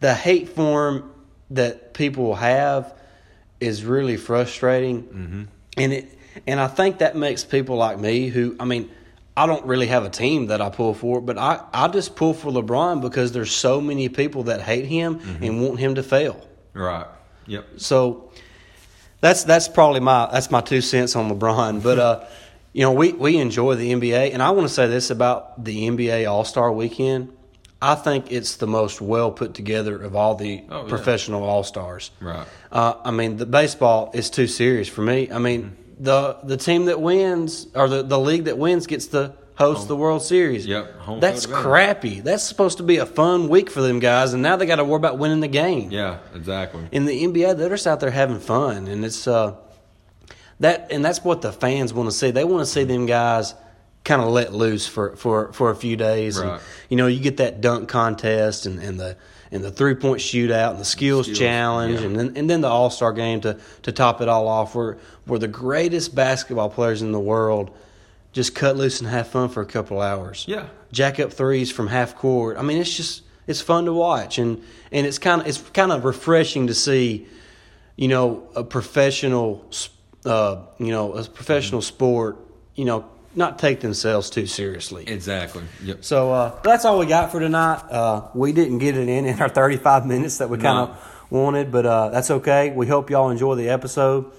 the 0.00 0.14
hate 0.14 0.48
form 0.48 1.10
that 1.50 1.92
people 1.94 2.34
have 2.34 2.92
is 3.60 3.84
really 3.84 4.16
frustrating. 4.16 5.02
Mm-hmm. 5.02 5.42
And 5.76 5.92
it 5.92 6.18
and 6.46 6.58
I 6.60 6.66
think 6.66 6.98
that 6.98 7.14
makes 7.14 7.44
people 7.44 7.76
like 7.76 7.98
me 8.00 8.28
who 8.28 8.56
I 8.58 8.64
mean 8.64 8.88
I 9.36 9.46
don't 9.46 9.64
really 9.66 9.86
have 9.86 10.04
a 10.04 10.10
team 10.10 10.46
that 10.48 10.60
I 10.60 10.68
pull 10.68 10.92
for, 10.94 11.20
but 11.20 11.38
I, 11.38 11.60
I 11.72 11.88
just 11.88 12.16
pull 12.16 12.34
for 12.34 12.50
LeBron 12.50 13.00
because 13.00 13.32
there's 13.32 13.50
so 13.54 13.80
many 13.80 14.08
people 14.10 14.42
that 14.44 14.60
hate 14.62 14.84
him 14.86 15.20
Mm-hmm. 15.20 15.44
and 15.44 15.62
want 15.62 15.78
him 15.80 15.94
to 15.94 16.02
fail. 16.02 16.36
Right. 16.74 17.06
Yep. 17.46 17.64
So 17.76 18.30
that's 19.22 19.44
that's 19.44 19.68
probably 19.68 20.00
my 20.00 20.28
that's 20.30 20.50
my 20.50 20.60
two 20.60 20.82
cents 20.82 21.16
on 21.16 21.30
LeBron. 21.30 21.82
But 21.82 21.98
uh, 21.98 22.24
you 22.74 22.82
know, 22.82 22.92
we 22.92 23.12
we 23.12 23.38
enjoy 23.38 23.76
the 23.76 23.90
NBA, 23.92 24.34
and 24.34 24.42
I 24.42 24.50
want 24.50 24.68
to 24.68 24.74
say 24.74 24.86
this 24.86 25.08
about 25.10 25.64
the 25.64 25.88
NBA 25.88 26.30
All 26.30 26.44
Star 26.44 26.70
Weekend. 26.70 27.32
I 27.80 27.94
think 27.96 28.30
it's 28.30 28.56
the 28.56 28.66
most 28.68 29.00
well 29.00 29.32
put 29.32 29.54
together 29.54 30.00
of 30.00 30.14
all 30.14 30.34
the 30.36 30.62
Oh, 30.70 30.82
yeah. 30.82 30.88
professional 30.88 31.42
All 31.42 31.64
Stars. 31.64 32.10
Right. 32.20 32.46
Uh, 32.70 32.94
I 33.04 33.10
mean, 33.10 33.38
the 33.38 33.46
baseball 33.46 34.10
is 34.14 34.30
too 34.30 34.46
serious 34.46 34.88
for 34.88 35.02
me. 35.02 35.30
I 35.32 35.38
mean, 35.38 35.76
the 35.98 36.36
the 36.44 36.56
team 36.56 36.84
that 36.86 37.00
wins 37.00 37.66
or 37.74 37.88
the, 37.88 38.02
the 38.02 38.18
league 38.18 38.44
that 38.44 38.56
wins 38.58 38.86
gets 38.86 39.06
to 39.56 39.62
host 39.62 39.88
the 39.88 39.96
World 39.96 40.22
Series. 40.22 40.66
Yep, 40.66 40.98
home 41.00 41.20
That's 41.20 41.46
crappy. 41.46 42.20
That's 42.20 42.42
supposed 42.42 42.78
to 42.78 42.82
be 42.82 42.98
a 42.98 43.06
fun 43.06 43.48
week 43.48 43.70
for 43.70 43.80
them 43.80 43.98
guys, 43.98 44.32
and 44.32 44.42
now 44.42 44.56
they 44.56 44.66
got 44.66 44.76
to 44.76 44.84
worry 44.84 44.96
about 44.96 45.18
winning 45.18 45.40
the 45.40 45.48
game 45.48 45.90
Yeah. 45.90 46.18
Exactly. 46.34 46.88
in 46.92 47.04
the 47.04 47.24
NBA, 47.24 47.56
they're 47.56 47.68
just 47.68 47.86
out 47.86 48.00
there 48.00 48.10
having 48.10 48.40
fun, 48.40 48.88
and 48.88 49.04
it's 49.04 49.26
uh, 49.26 49.56
that 50.60 50.88
and 50.90 51.04
that's 51.04 51.24
what 51.24 51.42
the 51.42 51.52
fans 51.52 51.92
want 51.92 52.08
to 52.08 52.14
see. 52.14 52.30
They 52.30 52.44
want 52.44 52.60
to 52.60 52.66
see 52.66 52.84
them 52.84 53.06
guys 53.06 53.54
kind 54.04 54.22
of 54.22 54.28
let 54.28 54.52
loose 54.52 54.86
for, 54.86 55.16
for, 55.16 55.52
for 55.52 55.70
a 55.70 55.76
few 55.76 55.96
days. 55.96 56.36
And, 56.38 56.60
you 56.88 56.96
know, 56.96 57.06
you 57.06 57.20
get 57.20 57.36
that 57.36 57.60
dunk 57.60 57.88
contest 57.88 58.66
and, 58.66 58.80
and 58.80 58.98
the 58.98 59.16
and 59.52 59.62
the 59.62 59.70
three 59.70 59.94
point 59.94 60.18
shootout 60.18 60.70
and 60.70 60.80
the 60.80 60.84
skills, 60.84 61.26
Skills, 61.26 61.38
challenge, 61.38 62.00
yeah. 62.00 62.06
and 62.06 62.18
then 62.18 62.36
and 62.36 62.48
then 62.48 62.62
the 62.62 62.68
All 62.68 62.88
Star 62.88 63.12
game 63.12 63.42
to 63.42 63.58
to 63.82 63.92
top 63.92 64.22
it 64.22 64.28
all 64.28 64.48
off. 64.48 64.74
Where 64.74 64.96
where 65.26 65.38
the 65.38 65.48
greatest 65.48 66.14
basketball 66.14 66.70
players 66.70 67.02
in 67.02 67.12
the 67.12 67.20
world 67.20 67.70
just 68.32 68.54
cut 68.54 68.76
loose 68.76 69.00
and 69.00 69.08
have 69.10 69.28
fun 69.28 69.48
for 69.50 69.60
a 69.60 69.66
couple 69.66 70.00
hours 70.00 70.44
Yeah. 70.48 70.66
jack 70.90 71.20
up 71.20 71.32
threes 71.32 71.70
from 71.70 71.88
half 71.88 72.16
court. 72.16 72.56
I 72.58 72.62
mean, 72.62 72.78
it's 72.78 72.96
just 72.96 73.22
it's 73.46 73.60
fun 73.60 73.84
to 73.86 73.92
watch, 73.92 74.38
and 74.38 74.62
and 74.90 75.06
it's 75.06 75.18
kind 75.18 75.40
of 75.40 75.46
it's 75.46 75.58
kind 75.58 75.92
of 75.92 76.04
refreshing 76.04 76.68
to 76.68 76.74
see, 76.74 77.26
you 77.96 78.08
know, 78.08 78.44
a 78.54 78.64
professional, 78.64 79.64
uh, 80.24 80.56
you 80.78 80.90
know, 80.92 81.12
a 81.14 81.24
professional 81.24 81.82
sport, 81.82 82.36
you 82.74 82.84
know, 82.84 83.04
not 83.34 83.58
take 83.58 83.80
themselves 83.80 84.30
too 84.30 84.46
seriously. 84.46 85.04
Exactly. 85.08 85.62
Yep. 85.82 86.04
So 86.04 86.32
uh, 86.32 86.60
that's 86.62 86.84
all 86.84 86.98
we 86.98 87.06
got 87.06 87.32
for 87.32 87.40
tonight. 87.40 87.82
Uh, 87.90 88.28
we 88.34 88.52
didn't 88.52 88.78
get 88.78 88.96
it 88.96 89.08
in 89.08 89.24
in 89.26 89.40
our 89.40 89.48
35 89.48 90.06
minutes 90.06 90.38
that 90.38 90.48
we 90.50 90.58
kind 90.58 90.76
No. 90.88 90.94
of 90.94 91.26
wanted, 91.30 91.72
but 91.72 91.84
uh, 91.86 92.10
that's 92.10 92.30
okay. 92.30 92.70
We 92.70 92.86
hope 92.86 93.10
y'all 93.10 93.30
enjoy 93.30 93.54
the 93.56 93.70
episode. 93.70 94.30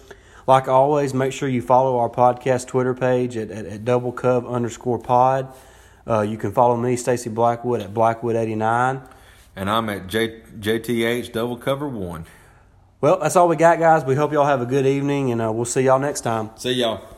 Like 0.46 0.68
always, 0.68 1.14
make 1.14 1.32
sure 1.32 1.48
you 1.48 1.62
follow 1.62 1.98
our 2.00 2.10
podcast 2.10 2.68
Twitter 2.68 2.94
page 2.94 3.38
at, 3.38 3.50
at, 3.50 3.66
at 3.66 3.86
double 3.86 4.12
cub 4.12 4.46
underscore 4.46 5.00
pod. 5.00 5.54
Uh, 6.06 6.22
you 6.22 6.38
can 6.38 6.52
follow 6.52 6.76
me, 6.76 6.96
Stacy 6.98 7.30
Blackwood, 7.30 7.82
at 7.82 7.94
Blackwood89. 7.94 9.08
And 9.56 9.70
I'm 9.70 9.90
at 9.90 10.08
J, 10.08 10.42
JTH 10.60 11.32
double 11.32 11.58
cover 11.58 11.88
one. 11.88 12.26
Well, 13.00 13.20
that's 13.20 13.36
all 13.36 13.48
we 13.48 13.56
got, 13.56 13.80
guys. 13.80 14.04
We 14.04 14.16
hope 14.16 14.32
y'all 14.32 14.46
have 14.46 14.62
a 14.62 14.66
good 14.66 14.86
evening, 14.86 15.32
and 15.32 15.42
uh, 15.42 15.52
we'll 15.52 15.66
see 15.66 15.82
y'all 15.82 16.00
next 16.00 16.22
time. 16.22 16.52
See 16.56 16.72
y'all. 16.74 17.13